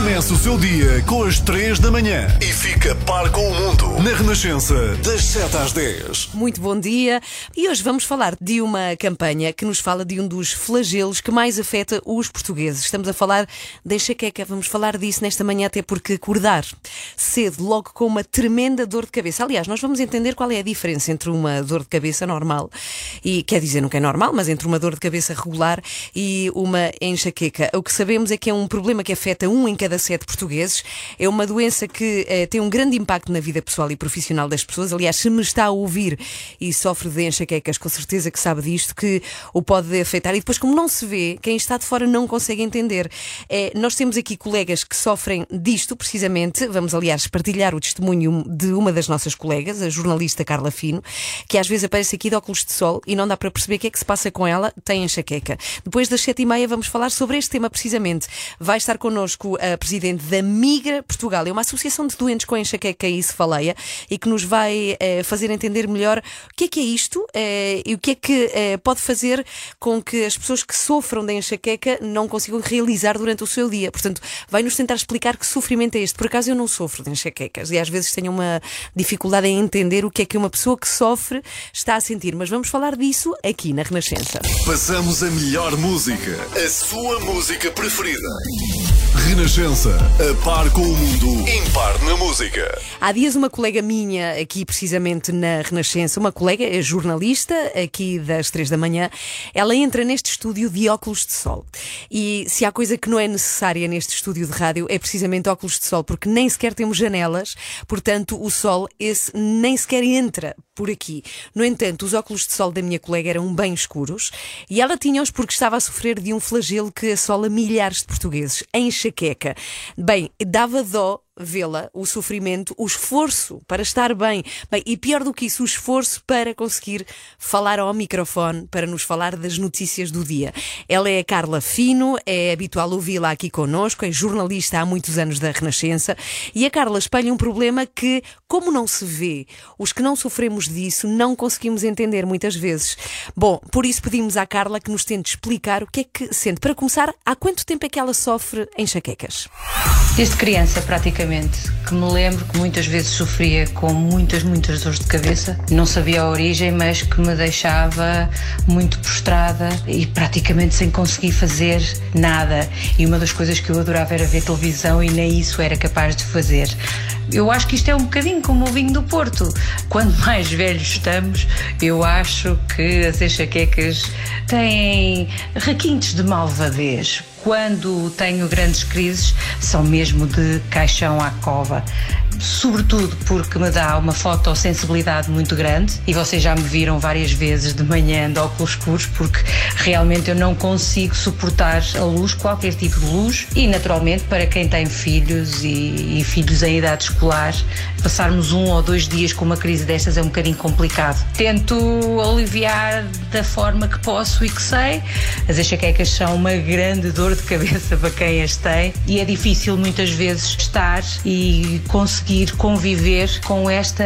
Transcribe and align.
Começa 0.00 0.32
o 0.32 0.36
seu 0.38 0.56
dia 0.56 1.02
com 1.06 1.24
as 1.24 1.38
3 1.40 1.78
da 1.78 1.90
manhã 1.90 2.26
e 2.40 2.46
fica 2.46 2.94
par 3.04 3.30
com 3.30 3.46
o 3.46 3.54
mundo 3.54 4.02
na 4.02 4.16
Renascença, 4.16 4.96
das 5.04 5.22
7 5.26 5.56
às 5.58 5.72
10. 5.72 6.30
Muito 6.32 6.58
bom 6.58 6.80
dia. 6.80 7.20
E 7.54 7.68
hoje 7.68 7.82
vamos 7.82 8.04
falar 8.04 8.34
de 8.40 8.62
uma 8.62 8.96
campanha 8.98 9.52
que 9.52 9.62
nos 9.62 9.78
fala 9.78 10.02
de 10.02 10.18
um 10.18 10.26
dos 10.26 10.54
flagelos 10.54 11.20
que 11.20 11.30
mais 11.30 11.60
afeta 11.60 12.00
os 12.06 12.28
portugueses. 12.28 12.82
Estamos 12.82 13.08
a 13.08 13.12
falar 13.12 13.46
da 13.84 13.94
enxaqueca. 13.94 14.42
Vamos 14.46 14.66
falar 14.66 14.96
disso 14.96 15.22
nesta 15.22 15.44
manhã, 15.44 15.66
até 15.66 15.82
porque 15.82 16.14
acordar 16.14 16.64
cedo, 17.14 17.62
logo 17.62 17.90
com 17.92 18.06
uma 18.06 18.24
tremenda 18.24 18.86
dor 18.86 19.04
de 19.04 19.12
cabeça. 19.12 19.44
Aliás, 19.44 19.68
nós 19.68 19.82
vamos 19.82 20.00
entender 20.00 20.34
qual 20.34 20.50
é 20.50 20.60
a 20.60 20.62
diferença 20.62 21.12
entre 21.12 21.28
uma 21.28 21.62
dor 21.62 21.80
de 21.80 21.88
cabeça 21.88 22.26
normal 22.26 22.70
e, 23.22 23.42
quer 23.42 23.60
dizer, 23.60 23.82
nunca 23.82 23.98
é 23.98 24.00
normal, 24.00 24.32
mas 24.32 24.48
entre 24.48 24.66
uma 24.66 24.78
dor 24.78 24.94
de 24.94 25.00
cabeça 25.00 25.34
regular 25.34 25.82
e 26.16 26.50
uma 26.54 26.90
enxaqueca. 27.02 27.70
O 27.74 27.82
que 27.82 27.92
sabemos 27.92 28.30
é 28.30 28.38
que 28.38 28.48
é 28.48 28.54
um 28.54 28.66
problema 28.66 29.04
que 29.04 29.12
afeta 29.12 29.46
um 29.46 29.68
em 29.68 29.76
cada 29.76 29.89
sete 29.98 30.24
portugueses. 30.24 30.82
É 31.18 31.28
uma 31.28 31.46
doença 31.46 31.86
que 31.86 32.26
eh, 32.28 32.46
tem 32.46 32.60
um 32.60 32.70
grande 32.70 32.96
impacto 32.96 33.32
na 33.32 33.40
vida 33.40 33.60
pessoal 33.62 33.90
e 33.90 33.96
profissional 33.96 34.48
das 34.48 34.64
pessoas. 34.64 34.92
Aliás, 34.92 35.16
se 35.16 35.30
me 35.30 35.42
está 35.42 35.66
a 35.66 35.70
ouvir 35.70 36.18
e 36.60 36.72
sofre 36.72 37.08
de 37.08 37.22
enxaquecas, 37.26 37.78
com 37.78 37.88
certeza 37.88 38.30
que 38.30 38.38
sabe 38.38 38.62
disto, 38.62 38.94
que 38.94 39.22
o 39.52 39.62
pode 39.62 40.00
afetar. 40.00 40.34
E 40.34 40.38
depois, 40.38 40.58
como 40.58 40.74
não 40.74 40.88
se 40.88 41.06
vê, 41.06 41.38
quem 41.40 41.56
está 41.56 41.76
de 41.76 41.84
fora 41.84 42.06
não 42.06 42.26
consegue 42.26 42.62
entender. 42.62 43.10
Eh, 43.48 43.72
nós 43.74 43.94
temos 43.94 44.16
aqui 44.16 44.36
colegas 44.36 44.84
que 44.84 44.96
sofrem 44.96 45.46
disto, 45.50 45.96
precisamente. 45.96 46.66
Vamos, 46.66 46.94
aliás, 46.94 47.26
partilhar 47.26 47.74
o 47.74 47.80
testemunho 47.80 48.44
de 48.46 48.72
uma 48.72 48.92
das 48.92 49.08
nossas 49.08 49.34
colegas, 49.34 49.82
a 49.82 49.88
jornalista 49.88 50.44
Carla 50.44 50.70
Fino, 50.70 51.02
que 51.48 51.58
às 51.58 51.68
vezes 51.68 51.84
aparece 51.84 52.16
aqui 52.16 52.30
de 52.30 52.36
óculos 52.36 52.64
de 52.64 52.72
sol 52.72 53.00
e 53.06 53.14
não 53.16 53.26
dá 53.26 53.36
para 53.36 53.50
perceber 53.50 53.76
o 53.76 53.78
que 53.78 53.86
é 53.86 53.90
que 53.90 53.98
se 53.98 54.04
passa 54.04 54.30
com 54.30 54.46
ela, 54.46 54.72
tem 54.84 55.04
enxaqueca. 55.04 55.58
Depois 55.84 56.08
das 56.08 56.20
sete 56.20 56.42
e 56.42 56.46
meia 56.46 56.66
vamos 56.66 56.86
falar 56.86 57.10
sobre 57.10 57.38
este 57.38 57.50
tema 57.50 57.70
precisamente. 57.70 58.28
Vai 58.58 58.78
estar 58.78 58.98
connosco 58.98 59.56
a 59.60 59.76
presidente 59.80 60.22
da 60.24 60.42
Migra 60.42 61.02
Portugal. 61.02 61.44
É 61.46 61.50
uma 61.50 61.62
associação 61.62 62.06
de 62.06 62.16
doentes 62.16 62.44
com 62.44 62.56
enxaqueca 62.56 63.08
e 63.08 63.20
cefaleia 63.22 63.74
e 64.08 64.18
que 64.18 64.28
nos 64.28 64.44
vai 64.44 64.96
eh, 65.00 65.22
fazer 65.24 65.50
entender 65.50 65.88
melhor 65.88 66.18
o 66.18 66.54
que 66.54 66.64
é 66.64 66.68
que 66.68 66.80
é 66.80 66.82
isto 66.82 67.26
eh, 67.34 67.82
e 67.84 67.94
o 67.94 67.98
que 67.98 68.12
é 68.12 68.14
que 68.14 68.50
eh, 68.52 68.76
pode 68.76 69.00
fazer 69.00 69.44
com 69.78 70.02
que 70.02 70.24
as 70.24 70.36
pessoas 70.36 70.62
que 70.62 70.76
sofram 70.76 71.24
da 71.24 71.32
enxaqueca 71.32 71.98
não 72.02 72.28
consigam 72.28 72.60
realizar 72.60 73.16
durante 73.16 73.42
o 73.42 73.46
seu 73.46 73.68
dia. 73.70 73.90
Portanto, 73.90 74.20
vai 74.48 74.62
nos 74.62 74.76
tentar 74.76 74.94
explicar 74.94 75.36
que 75.36 75.46
sofrimento 75.46 75.96
é 75.96 76.00
este. 76.00 76.16
Por 76.16 76.26
acaso 76.26 76.50
eu 76.50 76.54
não 76.54 76.68
sofro 76.68 77.02
de 77.02 77.10
enxaquecas 77.10 77.70
e 77.70 77.78
às 77.78 77.88
vezes 77.88 78.12
tenho 78.12 78.30
uma 78.30 78.60
dificuldade 78.94 79.46
em 79.46 79.58
entender 79.58 80.04
o 80.04 80.10
que 80.10 80.22
é 80.22 80.26
que 80.26 80.36
uma 80.36 80.50
pessoa 80.50 80.76
que 80.76 80.88
sofre 80.88 81.42
está 81.72 81.96
a 81.96 82.00
sentir. 82.00 82.36
Mas 82.36 82.50
vamos 82.50 82.68
falar 82.68 82.96
disso 82.96 83.34
aqui 83.42 83.72
na 83.72 83.82
Renascença. 83.82 84.40
Passamos 84.66 85.22
a 85.22 85.30
melhor 85.30 85.76
música, 85.78 86.36
a 86.54 86.68
sua 86.68 87.18
música 87.20 87.70
preferida. 87.70 88.28
Renascença, 89.28 89.69
a 89.70 90.44
par 90.44 90.68
com 90.72 90.80
o 90.80 90.96
mundo, 90.96 91.48
impar 91.48 92.02
na 92.02 92.16
música. 92.16 92.76
Há 93.00 93.12
dias 93.12 93.36
uma 93.36 93.48
colega 93.48 93.80
minha, 93.80 94.32
aqui 94.32 94.64
precisamente 94.64 95.30
na 95.30 95.62
Renascença, 95.62 96.18
uma 96.18 96.32
colega, 96.32 96.64
é 96.64 96.82
jornalista, 96.82 97.54
aqui 97.80 98.18
das 98.18 98.50
três 98.50 98.68
da 98.68 98.76
manhã, 98.76 99.08
ela 99.54 99.72
entra 99.72 100.02
neste 100.02 100.32
estúdio 100.32 100.68
de 100.68 100.88
óculos 100.88 101.24
de 101.24 101.34
sol. 101.34 101.64
E 102.10 102.46
se 102.48 102.64
há 102.64 102.72
coisa 102.72 102.98
que 102.98 103.08
não 103.08 103.20
é 103.20 103.28
necessária 103.28 103.86
neste 103.86 104.16
estúdio 104.16 104.44
de 104.44 104.52
rádio 104.52 104.86
é 104.90 104.98
precisamente 104.98 105.48
óculos 105.48 105.78
de 105.78 105.84
sol, 105.84 106.02
porque 106.02 106.28
nem 106.28 106.48
sequer 106.48 106.74
temos 106.74 106.96
janelas, 106.98 107.54
portanto 107.86 108.42
o 108.42 108.50
sol 108.50 108.88
esse 108.98 109.30
nem 109.36 109.76
sequer 109.76 110.02
entra 110.02 110.56
por 110.80 110.90
aqui. 110.90 111.22
No 111.54 111.62
entanto, 111.62 112.06
os 112.06 112.14
óculos 112.14 112.46
de 112.46 112.54
sol 112.54 112.72
da 112.72 112.80
minha 112.80 112.98
colega 112.98 113.28
eram 113.28 113.54
bem 113.54 113.74
escuros 113.74 114.30
e 114.68 114.80
ela 114.80 114.96
tinha-os 114.96 115.30
porque 115.30 115.52
estava 115.52 115.76
a 115.76 115.80
sofrer 115.80 116.18
de 116.18 116.32
um 116.32 116.40
flagelo 116.40 116.90
que 116.90 117.12
assola 117.12 117.50
milhares 117.50 117.98
de 117.98 118.06
portugueses, 118.06 118.64
a 118.72 118.78
enxaqueca. 118.78 119.54
Bem, 119.96 120.30
dava 120.46 120.82
dó 120.82 121.20
vê-la, 121.44 121.90
o 121.92 122.06
sofrimento, 122.06 122.74
o 122.76 122.86
esforço 122.86 123.60
para 123.66 123.82
estar 123.82 124.14
bem. 124.14 124.42
Bem, 124.70 124.82
e 124.86 124.96
pior 124.96 125.24
do 125.24 125.32
que 125.32 125.46
isso, 125.46 125.62
o 125.62 125.66
esforço 125.66 126.22
para 126.26 126.54
conseguir 126.54 127.06
falar 127.38 127.78
ao 127.78 127.92
microfone, 127.92 128.66
para 128.70 128.86
nos 128.86 129.02
falar 129.02 129.36
das 129.36 129.58
notícias 129.58 130.10
do 130.10 130.24
dia. 130.24 130.52
Ela 130.88 131.10
é 131.10 131.20
a 131.20 131.24
Carla 131.24 131.60
Fino, 131.60 132.16
é 132.24 132.52
habitual 132.52 132.90
ouvi-la 132.90 133.30
aqui 133.30 133.50
connosco, 133.50 134.04
é 134.04 134.12
jornalista 134.12 134.78
há 134.80 134.86
muitos 134.86 135.18
anos 135.18 135.38
da 135.38 135.50
Renascença, 135.50 136.16
e 136.54 136.66
a 136.66 136.70
Carla 136.70 136.98
espelha 136.98 137.32
um 137.32 137.36
problema 137.36 137.86
que, 137.86 138.22
como 138.46 138.70
não 138.70 138.86
se 138.86 139.04
vê, 139.04 139.46
os 139.78 139.92
que 139.92 140.02
não 140.02 140.16
sofremos 140.16 140.68
disso 140.68 141.06
não 141.08 141.34
conseguimos 141.34 141.84
entender 141.84 142.26
muitas 142.26 142.54
vezes. 142.54 142.96
Bom, 143.36 143.58
por 143.70 143.86
isso 143.86 144.02
pedimos 144.02 144.36
à 144.36 144.46
Carla 144.46 144.80
que 144.80 144.90
nos 144.90 145.04
tente 145.04 145.30
explicar 145.30 145.82
o 145.82 145.86
que 145.86 146.00
é 146.00 146.04
que 146.04 146.34
sente. 146.34 146.60
Para 146.60 146.74
começar, 146.74 147.12
há 147.24 147.34
quanto 147.34 147.64
tempo 147.64 147.86
é 147.86 147.88
que 147.88 147.98
ela 147.98 148.14
sofre 148.14 148.68
enxaquecas? 148.76 149.48
Desde 150.16 150.36
criança, 150.36 150.82
praticamente, 150.82 151.29
que 151.86 151.94
me 151.94 152.10
lembro 152.10 152.44
que 152.44 152.58
muitas 152.58 152.86
vezes 152.86 153.10
sofria 153.10 153.66
com 153.68 153.92
muitas, 153.92 154.42
muitas 154.42 154.82
dores 154.82 154.98
de 154.98 155.06
cabeça. 155.06 155.58
Não 155.70 155.86
sabia 155.86 156.22
a 156.22 156.28
origem, 156.28 156.72
mas 156.72 157.02
que 157.02 157.20
me 157.20 157.34
deixava 157.36 158.28
muito 158.66 158.98
prostrada 158.98 159.68
e 159.86 160.06
praticamente 160.06 160.74
sem 160.74 160.90
conseguir 160.90 161.32
fazer 161.32 161.80
nada. 162.14 162.68
E 162.98 163.06
uma 163.06 163.18
das 163.18 163.32
coisas 163.32 163.60
que 163.60 163.70
eu 163.70 163.78
adorava 163.78 164.14
era 164.14 164.26
ver 164.26 164.42
televisão 164.42 165.02
e 165.02 165.10
nem 165.10 165.38
isso 165.38 165.62
era 165.62 165.76
capaz 165.76 166.16
de 166.16 166.24
fazer. 166.24 166.68
Eu 167.32 167.50
acho 167.50 167.68
que 167.68 167.76
isto 167.76 167.88
é 167.88 167.94
um 167.94 168.02
bocadinho 168.04 168.42
como 168.42 168.64
o 168.64 168.72
vinho 168.72 168.92
do 168.92 169.02
Porto. 169.04 169.52
Quanto 169.88 170.18
mais 170.20 170.50
velhos 170.50 170.82
estamos, 170.82 171.46
eu 171.80 172.02
acho 172.02 172.58
que 172.74 173.06
as 173.06 173.20
enxaquecas 173.20 174.10
têm 174.48 175.28
requintes 175.54 176.14
de 176.14 176.24
malvadez 176.24 177.22
quando 177.42 178.10
tenho 178.16 178.48
grandes 178.48 178.84
crises, 178.84 179.34
são 179.60 179.82
mesmo 179.82 180.26
de 180.26 180.60
caixão 180.70 181.20
à 181.20 181.30
cova. 181.42 181.84
Sobretudo 182.40 183.14
porque 183.26 183.58
me 183.58 183.70
dá 183.70 183.98
uma 183.98 184.12
fotossensibilidade 184.14 185.30
muito 185.30 185.54
grande 185.54 186.00
e 186.06 186.14
vocês 186.14 186.42
já 186.42 186.54
me 186.54 186.62
viram 186.62 186.98
várias 186.98 187.30
vezes 187.30 187.74
de 187.74 187.82
manhã 187.82 188.32
de 188.32 188.38
óculos 188.38 188.70
escuros 188.70 189.04
porque 189.04 189.40
realmente 189.76 190.30
eu 190.30 190.34
não 190.34 190.54
consigo 190.54 191.14
suportar 191.14 191.82
a 191.96 192.04
luz, 192.04 192.32
qualquer 192.32 192.72
tipo 192.72 192.98
de 192.98 193.06
luz 193.06 193.46
e 193.54 193.66
naturalmente 193.66 194.24
para 194.24 194.46
quem 194.46 194.66
tem 194.66 194.86
filhos 194.86 195.62
e, 195.62 196.20
e 196.20 196.24
filhos 196.24 196.62
em 196.62 196.78
idade 196.78 197.04
escolar, 197.04 197.54
passarmos 198.02 198.52
um 198.52 198.64
ou 198.68 198.80
dois 198.80 199.06
dias 199.06 199.34
com 199.34 199.44
uma 199.44 199.56
crise 199.56 199.84
destas 199.84 200.16
é 200.16 200.22
um 200.22 200.26
bocadinho 200.26 200.56
complicado. 200.56 201.22
Tento 201.34 201.76
aliviar 202.22 203.04
da 203.30 203.44
forma 203.44 203.86
que 203.86 203.98
posso 203.98 204.44
e 204.46 204.48
que 204.48 204.62
sei. 204.62 205.02
As 205.46 205.58
enxaquecas 205.58 206.08
são 206.08 206.36
uma 206.36 206.54
grande 206.54 207.10
dor 207.12 207.29
de 207.34 207.42
cabeça 207.42 207.96
para 207.96 208.10
quem 208.10 208.42
as 208.42 208.56
tem 208.56 208.92
e 209.06 209.20
é 209.20 209.24
difícil 209.24 209.76
muitas 209.76 210.10
vezes 210.10 210.56
estar 210.58 211.04
e 211.24 211.80
conseguir 211.88 212.56
conviver 212.56 213.40
com 213.42 213.70
esta 213.70 214.04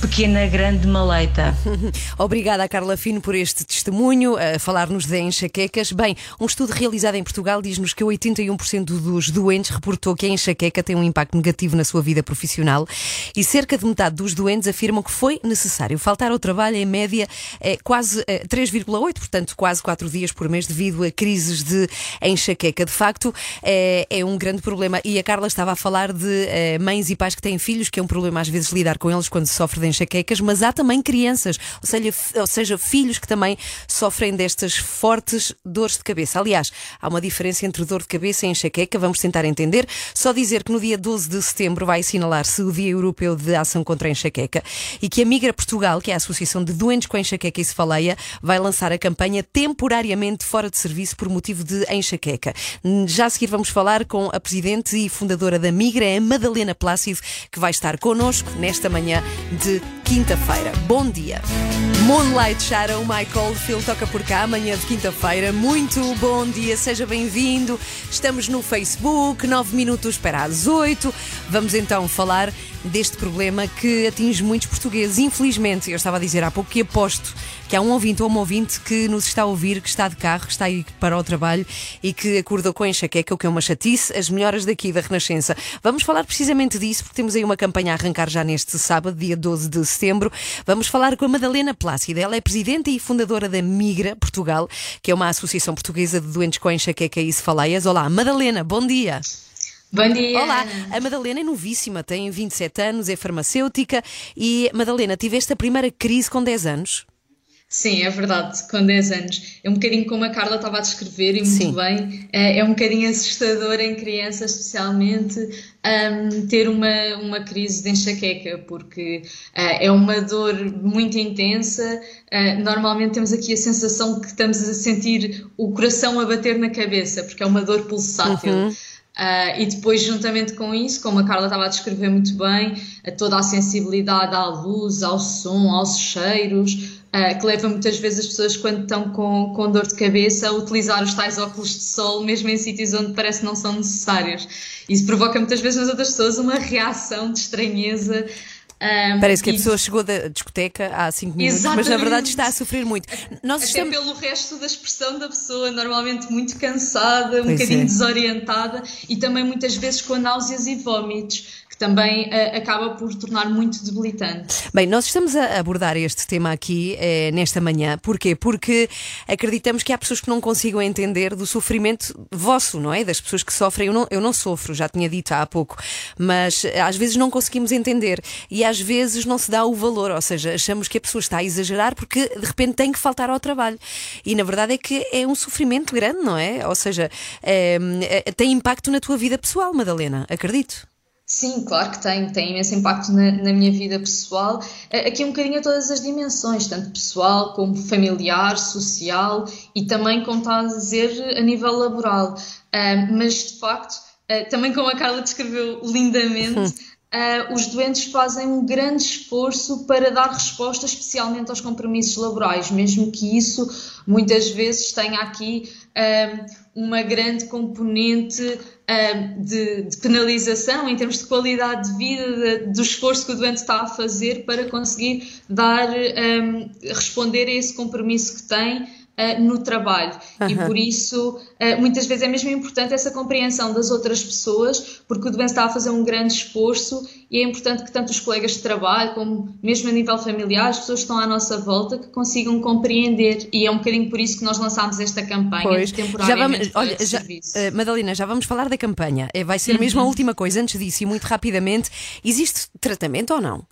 pequena 0.00 0.46
grande 0.46 0.86
maleita. 0.86 1.56
Obrigada, 2.16 2.68
Carla 2.68 2.96
Fino, 2.96 3.20
por 3.20 3.34
este 3.34 3.64
testemunho, 3.64 4.36
a 4.36 4.58
falar-nos 4.58 5.06
de 5.06 5.18
enxaquecas. 5.18 5.90
Bem, 5.90 6.16
um 6.40 6.46
estudo 6.46 6.70
realizado 6.70 7.16
em 7.16 7.24
Portugal 7.24 7.60
diz-nos 7.60 7.92
que 7.92 8.04
81% 8.04 8.84
dos 8.84 9.30
doentes 9.30 9.70
reportou 9.70 10.14
que 10.14 10.26
a 10.26 10.28
enxaqueca 10.28 10.82
tem 10.82 10.94
um 10.94 11.02
impacto 11.02 11.36
negativo 11.36 11.76
na 11.76 11.82
sua 11.84 12.02
vida 12.02 12.22
profissional 12.22 12.86
e 13.34 13.42
cerca 13.42 13.76
de 13.76 13.84
metade 13.84 14.14
dos 14.14 14.34
doentes 14.34 14.68
afirmam 14.68 15.02
que 15.02 15.10
foi 15.10 15.40
necessário 15.42 15.98
faltar 15.98 16.30
ao 16.30 16.38
trabalho 16.38 16.76
em 16.76 16.86
média 16.86 17.26
é, 17.60 17.76
quase 17.82 18.22
é, 18.26 18.44
3,8, 18.46 19.14
portanto 19.14 19.56
quase 19.56 19.82
4 19.82 20.08
dias 20.08 20.30
por 20.30 20.48
mês 20.48 20.66
devido 20.66 21.02
a 21.02 21.10
crises 21.10 21.64
de 21.64 21.88
enxaqueca. 22.22 22.59
De 22.68 22.92
facto, 22.92 23.34
é, 23.62 24.06
é 24.10 24.24
um 24.24 24.36
grande 24.36 24.60
problema 24.60 25.00
e 25.04 25.18
a 25.18 25.22
Carla 25.22 25.46
estava 25.46 25.72
a 25.72 25.76
falar 25.76 26.12
de 26.12 26.46
é, 26.48 26.78
mães 26.78 27.08
e 27.10 27.16
pais 27.16 27.34
que 27.34 27.40
têm 27.40 27.58
filhos, 27.58 27.88
que 27.88 27.98
é 27.98 28.02
um 28.02 28.06
problema 28.06 28.40
às 28.40 28.48
vezes 28.48 28.70
lidar 28.70 28.98
com 28.98 29.10
eles 29.10 29.28
quando 29.28 29.46
se 29.46 29.54
sofre 29.54 29.80
de 29.80 29.86
enxaquecas, 29.86 30.40
mas 30.40 30.62
há 30.62 30.72
também 30.72 31.00
crianças, 31.02 31.58
ou 31.82 31.88
seja, 31.88 32.14
ou 32.36 32.46
seja, 32.46 32.78
filhos 32.78 33.18
que 33.18 33.26
também 33.26 33.56
sofrem 33.88 34.34
destas 34.36 34.76
fortes 34.76 35.54
dores 35.64 35.96
de 35.96 36.04
cabeça. 36.04 36.38
Aliás, 36.38 36.70
há 37.00 37.08
uma 37.08 37.20
diferença 37.20 37.64
entre 37.64 37.84
dor 37.84 38.02
de 38.02 38.08
cabeça 38.08 38.46
e 38.46 38.50
enxaqueca, 38.50 38.98
vamos 38.98 39.18
tentar 39.18 39.44
entender. 39.44 39.86
Só 40.14 40.32
dizer 40.32 40.62
que 40.62 40.72
no 40.72 40.80
dia 40.80 40.98
12 40.98 41.28
de 41.28 41.42
setembro 41.42 41.86
vai 41.86 42.00
assinalar-se 42.00 42.62
o 42.62 42.72
Dia 42.72 42.90
Europeu 42.90 43.36
de 43.36 43.54
Ação 43.54 43.82
contra 43.82 44.08
a 44.08 44.10
Enxaqueca 44.10 44.62
e 45.00 45.08
que 45.08 45.22
a 45.22 45.24
Migra 45.24 45.52
Portugal, 45.52 46.00
que 46.00 46.10
é 46.10 46.14
a 46.14 46.16
Associação 46.16 46.62
de 46.62 46.72
Doentes 46.72 47.06
com 47.06 47.16
Enxaqueca 47.16 47.60
e 47.60 47.64
Cefaleia, 47.64 48.16
vai 48.42 48.58
lançar 48.58 48.92
a 48.92 48.98
campanha 48.98 49.42
temporariamente 49.42 50.44
fora 50.44 50.70
de 50.70 50.78
serviço 50.78 51.16
por 51.16 51.28
motivo 51.28 51.64
de 51.64 51.84
enxaqueca. 51.92 52.49
Já 53.06 53.26
a 53.26 53.30
seguir 53.30 53.46
vamos 53.46 53.68
falar 53.68 54.04
com 54.04 54.28
a 54.32 54.40
presidente 54.40 54.96
e 54.96 55.08
fundadora 55.08 55.58
da 55.58 55.70
Migra, 55.72 56.04
a 56.16 56.20
Madalena 56.20 56.74
Plácido, 56.74 57.20
que 57.50 57.58
vai 57.58 57.70
estar 57.70 57.98
connosco 57.98 58.50
nesta 58.58 58.88
manhã 58.88 59.22
de 59.62 59.80
quinta-feira. 60.04 60.72
Bom 60.86 61.08
dia. 61.08 61.40
Moonlight 62.04 62.60
Shadow, 62.62 63.02
Michael 63.02 63.54
Phil 63.54 63.82
toca 63.82 64.06
por 64.06 64.22
cá, 64.22 64.42
amanhã 64.42 64.76
de 64.76 64.84
quinta-feira. 64.86 65.52
Muito 65.52 66.00
bom 66.16 66.44
dia, 66.44 66.76
seja 66.76 67.06
bem-vindo. 67.06 67.78
Estamos 68.10 68.48
no 68.48 68.62
Facebook, 68.62 69.46
9 69.46 69.76
minutos 69.76 70.16
para 70.16 70.42
as 70.42 70.66
8. 70.66 71.14
Vamos 71.48 71.74
então 71.74 72.08
falar 72.08 72.52
deste 72.82 73.16
problema 73.16 73.68
que 73.68 74.06
atinge 74.06 74.42
muitos 74.42 74.66
portugueses. 74.66 75.18
Infelizmente, 75.18 75.90
eu 75.90 75.96
estava 75.96 76.16
a 76.16 76.20
dizer 76.20 76.42
há 76.42 76.50
pouco 76.50 76.70
que 76.70 76.80
aposto 76.80 77.34
que 77.70 77.76
há 77.76 77.80
um 77.80 77.92
ouvinte 77.92 78.20
ou 78.20 78.28
uma 78.28 78.40
ouvinte 78.40 78.80
que 78.80 79.06
nos 79.06 79.28
está 79.28 79.42
a 79.42 79.44
ouvir, 79.44 79.80
que 79.80 79.88
está 79.88 80.08
de 80.08 80.16
carro, 80.16 80.44
que 80.44 80.50
está 80.50 80.64
aí 80.64 80.84
para 80.98 81.16
o 81.16 81.22
trabalho 81.22 81.64
e 82.02 82.12
que 82.12 82.38
acordou 82.38 82.74
com 82.74 82.84
enxaqueca, 82.84 83.32
o 83.32 83.38
que 83.38 83.46
é 83.46 83.48
uma 83.48 83.60
chatice, 83.60 84.12
as 84.18 84.28
melhoras 84.28 84.64
daqui 84.64 84.90
da 84.90 85.00
Renascença. 85.00 85.56
Vamos 85.80 86.02
falar 86.02 86.24
precisamente 86.24 86.80
disso, 86.80 87.04
porque 87.04 87.14
temos 87.14 87.36
aí 87.36 87.44
uma 87.44 87.56
campanha 87.56 87.92
a 87.92 87.94
arrancar 87.94 88.28
já 88.28 88.42
neste 88.42 88.76
sábado, 88.76 89.16
dia 89.16 89.36
12 89.36 89.68
de 89.68 89.86
setembro. 89.86 90.32
Vamos 90.66 90.88
falar 90.88 91.16
com 91.16 91.24
a 91.24 91.28
Madalena 91.28 91.72
Plácida. 91.72 92.20
Ela 92.20 92.34
é 92.34 92.40
presidenta 92.40 92.90
e 92.90 92.98
fundadora 92.98 93.48
da 93.48 93.62
Migra 93.62 94.16
Portugal, 94.16 94.68
que 95.00 95.12
é 95.12 95.14
uma 95.14 95.28
associação 95.28 95.72
portuguesa 95.72 96.20
de 96.20 96.26
doentes 96.26 96.58
com 96.58 96.72
enxaqueca 96.72 97.20
e 97.20 97.32
cefaleias. 97.32 97.86
Olá, 97.86 98.10
Madalena, 98.10 98.64
bom 98.64 98.84
dia. 98.84 99.20
Bom 99.92 100.12
dia. 100.12 100.42
Olá, 100.42 100.66
a 100.90 101.00
Madalena 101.00 101.38
é 101.38 101.44
novíssima, 101.44 102.02
tem 102.02 102.28
27 102.32 102.82
anos, 102.82 103.08
é 103.08 103.14
farmacêutica 103.14 104.02
e, 104.36 104.68
Madalena, 104.74 105.16
tiveste 105.16 105.52
a 105.52 105.56
primeira 105.56 105.88
crise 105.88 106.28
com 106.28 106.42
10 106.42 106.66
anos? 106.66 107.09
Sim, 107.72 108.02
é 108.02 108.10
verdade, 108.10 108.66
com 108.68 108.84
10 108.84 109.12
anos. 109.12 109.60
É 109.62 109.70
um 109.70 109.74
bocadinho 109.74 110.04
como 110.06 110.24
a 110.24 110.30
Carla 110.30 110.56
estava 110.56 110.78
a 110.78 110.80
descrever 110.80 111.36
e 111.36 111.42
muito 111.42 111.50
Sim. 111.50 111.72
bem. 111.72 112.28
É, 112.32 112.58
é 112.58 112.64
um 112.64 112.70
bocadinho 112.70 113.08
assustador 113.08 113.78
em 113.78 113.94
crianças, 113.94 114.50
especialmente, 114.50 115.38
um, 115.38 116.48
ter 116.48 116.68
uma, 116.68 117.16
uma 117.22 117.40
crise 117.44 117.84
de 117.84 117.90
enxaqueca, 117.90 118.58
porque 118.66 119.22
uh, 119.56 119.78
é 119.78 119.88
uma 119.88 120.20
dor 120.20 120.52
muito 120.82 121.16
intensa. 121.16 122.02
Uh, 122.32 122.60
normalmente 122.60 123.12
temos 123.12 123.32
aqui 123.32 123.52
a 123.52 123.56
sensação 123.56 124.20
que 124.20 124.26
estamos 124.26 124.68
a 124.68 124.74
sentir 124.74 125.46
o 125.56 125.70
coração 125.70 126.18
a 126.18 126.26
bater 126.26 126.58
na 126.58 126.70
cabeça, 126.70 127.22
porque 127.22 127.40
é 127.40 127.46
uma 127.46 127.62
dor 127.62 127.82
pulsátil. 127.82 128.52
Uhum. 128.52 128.68
Uh, 128.70 129.60
e 129.60 129.66
depois, 129.66 130.02
juntamente 130.02 130.54
com 130.54 130.74
isso, 130.74 131.00
como 131.00 131.20
a 131.20 131.24
Carla 131.24 131.46
estava 131.46 131.66
a 131.66 131.68
descrever 131.68 132.08
muito 132.10 132.34
bem, 132.34 132.74
toda 133.16 133.38
a 133.38 133.42
sensibilidade 133.44 134.34
à 134.34 134.46
luz, 134.46 135.04
ao 135.04 135.20
som, 135.20 135.70
aos 135.70 135.98
cheiros, 135.98 136.99
Uh, 137.12 137.36
que 137.40 137.44
leva 137.44 137.68
muitas 137.68 137.98
vezes 137.98 138.20
as 138.20 138.26
pessoas, 138.26 138.56
quando 138.56 138.82
estão 138.82 139.10
com, 139.10 139.52
com 139.52 139.68
dor 139.68 139.84
de 139.84 139.96
cabeça, 139.96 140.48
a 140.48 140.52
utilizar 140.52 141.02
os 141.02 141.12
tais 141.12 141.38
óculos 141.38 141.70
de 141.70 141.82
sol, 141.82 142.22
mesmo 142.22 142.48
em 142.48 142.56
sítios 142.56 142.94
onde 142.94 143.14
parece 143.14 143.40
que 143.40 143.46
não 143.46 143.56
são 143.56 143.72
necessários. 143.72 144.46
Isso 144.88 145.04
provoca 145.06 145.36
muitas 145.40 145.60
vezes 145.60 145.80
nas 145.80 145.88
outras 145.88 146.10
pessoas 146.10 146.38
uma 146.38 146.54
reação 146.54 147.32
de 147.32 147.40
estranheza. 147.40 148.26
Um, 148.80 149.16
ah, 149.16 149.18
Parece 149.20 149.42
que 149.42 149.50
a 149.50 149.52
pessoa 149.52 149.76
chegou 149.76 150.02
da 150.02 150.28
discoteca 150.28 150.88
há 150.94 151.10
5 151.10 151.36
minutos, 151.36 151.58
Exatamente. 151.58 151.88
mas 151.88 151.88
na 151.88 151.96
verdade 151.96 152.28
está 152.28 152.46
a 152.46 152.52
sofrer 152.52 152.86
muito. 152.86 153.08
Nós 153.42 153.62
Até 153.62 153.66
estamos... 153.66 153.96
pelo 153.96 154.14
resto 154.14 154.56
da 154.56 154.66
expressão 154.66 155.18
da 155.18 155.28
pessoa, 155.28 155.70
normalmente 155.70 156.30
muito 156.32 156.56
cansada, 156.58 157.42
um 157.42 157.44
pois 157.44 157.58
bocadinho 157.58 157.82
é. 157.82 157.84
desorientada 157.84 158.82
e 159.08 159.16
também 159.16 159.44
muitas 159.44 159.74
vezes 159.74 160.00
com 160.00 160.16
náuseas 160.16 160.66
e 160.66 160.76
vômitos 160.76 161.60
também 161.80 162.28
uh, 162.28 162.58
acaba 162.58 162.90
por 162.90 163.12
tornar 163.14 163.48
muito 163.48 163.82
debilitante. 163.82 164.68
Bem, 164.74 164.86
nós 164.86 165.06
estamos 165.06 165.34
a 165.34 165.58
abordar 165.58 165.96
este 165.96 166.26
tema 166.26 166.52
aqui 166.52 166.94
eh, 167.00 167.30
nesta 167.32 167.58
manhã. 167.58 167.96
Porquê? 167.96 168.36
Porque 168.36 168.86
acreditamos 169.26 169.82
que 169.82 169.90
há 169.90 169.96
pessoas 169.96 170.20
que 170.20 170.28
não 170.28 170.42
consigam 170.42 170.82
entender 170.82 171.34
do 171.34 171.46
sofrimento 171.46 172.14
vosso, 172.30 172.78
não 172.78 172.92
é? 172.92 173.02
Das 173.02 173.18
pessoas 173.18 173.42
que 173.42 173.50
sofrem. 173.50 173.86
Eu 173.86 173.94
não, 173.94 174.06
eu 174.10 174.20
não 174.20 174.30
sofro, 174.30 174.74
já 174.74 174.90
tinha 174.90 175.08
dito 175.08 175.32
há 175.32 175.46
pouco, 175.46 175.78
mas 176.18 176.66
eh, 176.66 176.78
às 176.78 176.96
vezes 176.96 177.16
não 177.16 177.30
conseguimos 177.30 177.72
entender 177.72 178.22
e 178.50 178.62
às 178.62 178.78
vezes 178.78 179.24
não 179.24 179.38
se 179.38 179.50
dá 179.50 179.64
o 179.64 179.74
valor, 179.74 180.10
ou 180.10 180.20
seja, 180.20 180.52
achamos 180.52 180.86
que 180.86 180.98
a 180.98 181.00
pessoa 181.00 181.20
está 181.20 181.38
a 181.38 181.44
exagerar 181.44 181.94
porque 181.94 182.28
de 182.28 182.44
repente 182.44 182.74
tem 182.74 182.92
que 182.92 182.98
faltar 182.98 183.30
ao 183.30 183.40
trabalho. 183.40 183.78
E 184.22 184.34
na 184.34 184.44
verdade 184.44 184.74
é 184.74 184.78
que 184.78 185.06
é 185.10 185.26
um 185.26 185.34
sofrimento 185.34 185.94
grande, 185.94 186.20
não 186.20 186.36
é? 186.36 186.68
Ou 186.68 186.74
seja, 186.74 187.10
é, 187.42 187.78
tem 188.36 188.52
impacto 188.52 188.90
na 188.90 189.00
tua 189.00 189.16
vida 189.16 189.38
pessoal, 189.38 189.72
Madalena, 189.72 190.26
acredito. 190.28 190.89
Sim, 191.30 191.64
claro 191.64 191.92
que 191.92 192.02
tem, 192.02 192.28
tem 192.32 192.50
imenso 192.50 192.74
impacto 192.74 193.12
na, 193.12 193.30
na, 193.30 193.52
minha 193.52 193.70
vida 193.70 194.00
pessoal. 194.00 194.60
Aqui 195.06 195.24
um 195.24 195.28
bocadinho 195.28 195.60
a 195.60 195.62
todas 195.62 195.88
as 195.88 196.00
dimensões, 196.00 196.66
tanto 196.66 196.90
pessoal 196.90 197.54
como 197.54 197.76
familiar, 197.76 198.58
social 198.58 199.44
e 199.72 199.86
também, 199.86 200.24
como 200.24 200.40
está 200.40 200.58
a 200.58 200.64
dizer, 200.64 201.38
a 201.38 201.40
nível 201.40 201.70
laboral. 201.70 202.34
Uh, 202.34 203.12
mas 203.12 203.52
de 203.52 203.58
facto, 203.60 203.94
uh, 203.94 204.50
também 204.50 204.72
como 204.72 204.88
a 204.88 204.96
Carla 204.96 205.22
descreveu 205.22 205.80
lindamente, 205.84 206.58
uh, 206.58 207.54
os 207.54 207.68
doentes 207.68 208.10
fazem 208.10 208.48
um 208.48 208.66
grande 208.66 209.04
esforço 209.04 209.86
para 209.86 210.10
dar 210.10 210.32
resposta, 210.32 210.84
especialmente 210.84 211.48
aos 211.48 211.60
compromissos 211.60 212.16
laborais, 212.16 212.72
mesmo 212.72 213.12
que 213.12 213.38
isso 213.38 213.70
muitas 214.04 214.50
vezes 214.50 214.90
tenha 214.90 215.20
aqui 215.20 215.72
uma 216.74 217.02
grande 217.02 217.46
componente 217.46 218.58
de, 219.38 219.82
de, 219.82 219.96
penalização 219.98 220.88
em 220.88 220.96
termos 220.96 221.18
de 221.18 221.26
qualidade 221.26 221.90
de 221.90 221.98
vida, 221.98 222.58
de, 222.58 222.72
do 222.72 222.82
esforço 222.82 223.26
que 223.26 223.32
o 223.32 223.36
doente 223.36 223.58
está 223.58 223.82
a 223.82 223.86
fazer 223.86 224.44
para 224.44 224.64
conseguir 224.68 225.28
dar, 225.48 225.88
um, 225.90 226.70
responder 226.82 227.46
a 227.46 227.52
esse 227.52 227.74
compromisso 227.74 228.36
que 228.36 228.42
tem 228.44 228.88
uh, 229.18 229.42
no 229.42 229.58
trabalho. 229.58 230.18
Uhum. 230.40 230.48
E 230.48 230.56
por 230.56 230.76
isso, 230.76 231.36
uh, 231.36 231.80
muitas 231.80 232.06
vezes 232.06 232.22
é 232.22 232.28
mesmo 232.28 232.50
importante 232.50 232.94
essa 232.94 233.10
compreensão 233.10 233.72
das 233.72 233.90
outras 233.90 234.22
pessoas, 234.22 235.02
porque 235.06 235.28
o 235.28 235.30
doente 235.30 235.50
está 235.50 235.64
a 235.64 235.68
fazer 235.68 235.90
um 235.90 236.04
grande 236.04 236.34
esforço 236.34 237.08
e 237.30 237.38
é 237.38 237.44
importante 237.44 237.84
que 237.84 237.92
tanto 237.92 238.10
os 238.10 238.20
colegas 238.20 238.52
de 238.52 238.58
trabalho, 238.60 239.14
como 239.14 239.54
mesmo 239.62 239.88
a 239.88 239.92
nível 239.92 240.18
familiar, 240.18 240.68
as 240.68 240.80
pessoas 240.80 241.00
que 241.00 241.04
estão 241.04 241.18
à 241.18 241.26
nossa 241.26 241.58
volta, 241.58 241.98
que 241.98 242.08
consigam 242.08 242.60
compreender. 242.60 243.48
E 243.52 243.66
é 243.66 243.70
um 243.70 243.78
bocadinho 243.78 244.10
por 244.10 244.20
isso 244.20 244.38
que 244.38 244.44
nós 244.44 244.58
lançámos 244.58 244.98
esta 244.98 245.24
campanha 245.24 245.62
pois. 245.62 245.90
Já 245.90 246.36
vamos, 246.36 246.70
olha, 246.74 246.96
já, 247.00 247.20
uh, 247.20 247.74
Madalena, 247.74 248.14
já 248.14 248.26
vamos 248.26 248.44
falar 248.44 248.68
da 248.68 248.76
campanha. 248.76 249.28
Vai 249.46 249.58
ser 249.58 249.78
mesmo 249.78 250.00
a 250.00 250.04
última 250.04 250.34
coisa. 250.34 250.60
Antes 250.60 250.78
disso, 250.78 251.02
e 251.04 251.06
muito 251.06 251.24
rapidamente, 251.24 251.90
existe 252.24 252.68
tratamento 252.80 253.32
ou 253.32 253.40
não? 253.40 253.64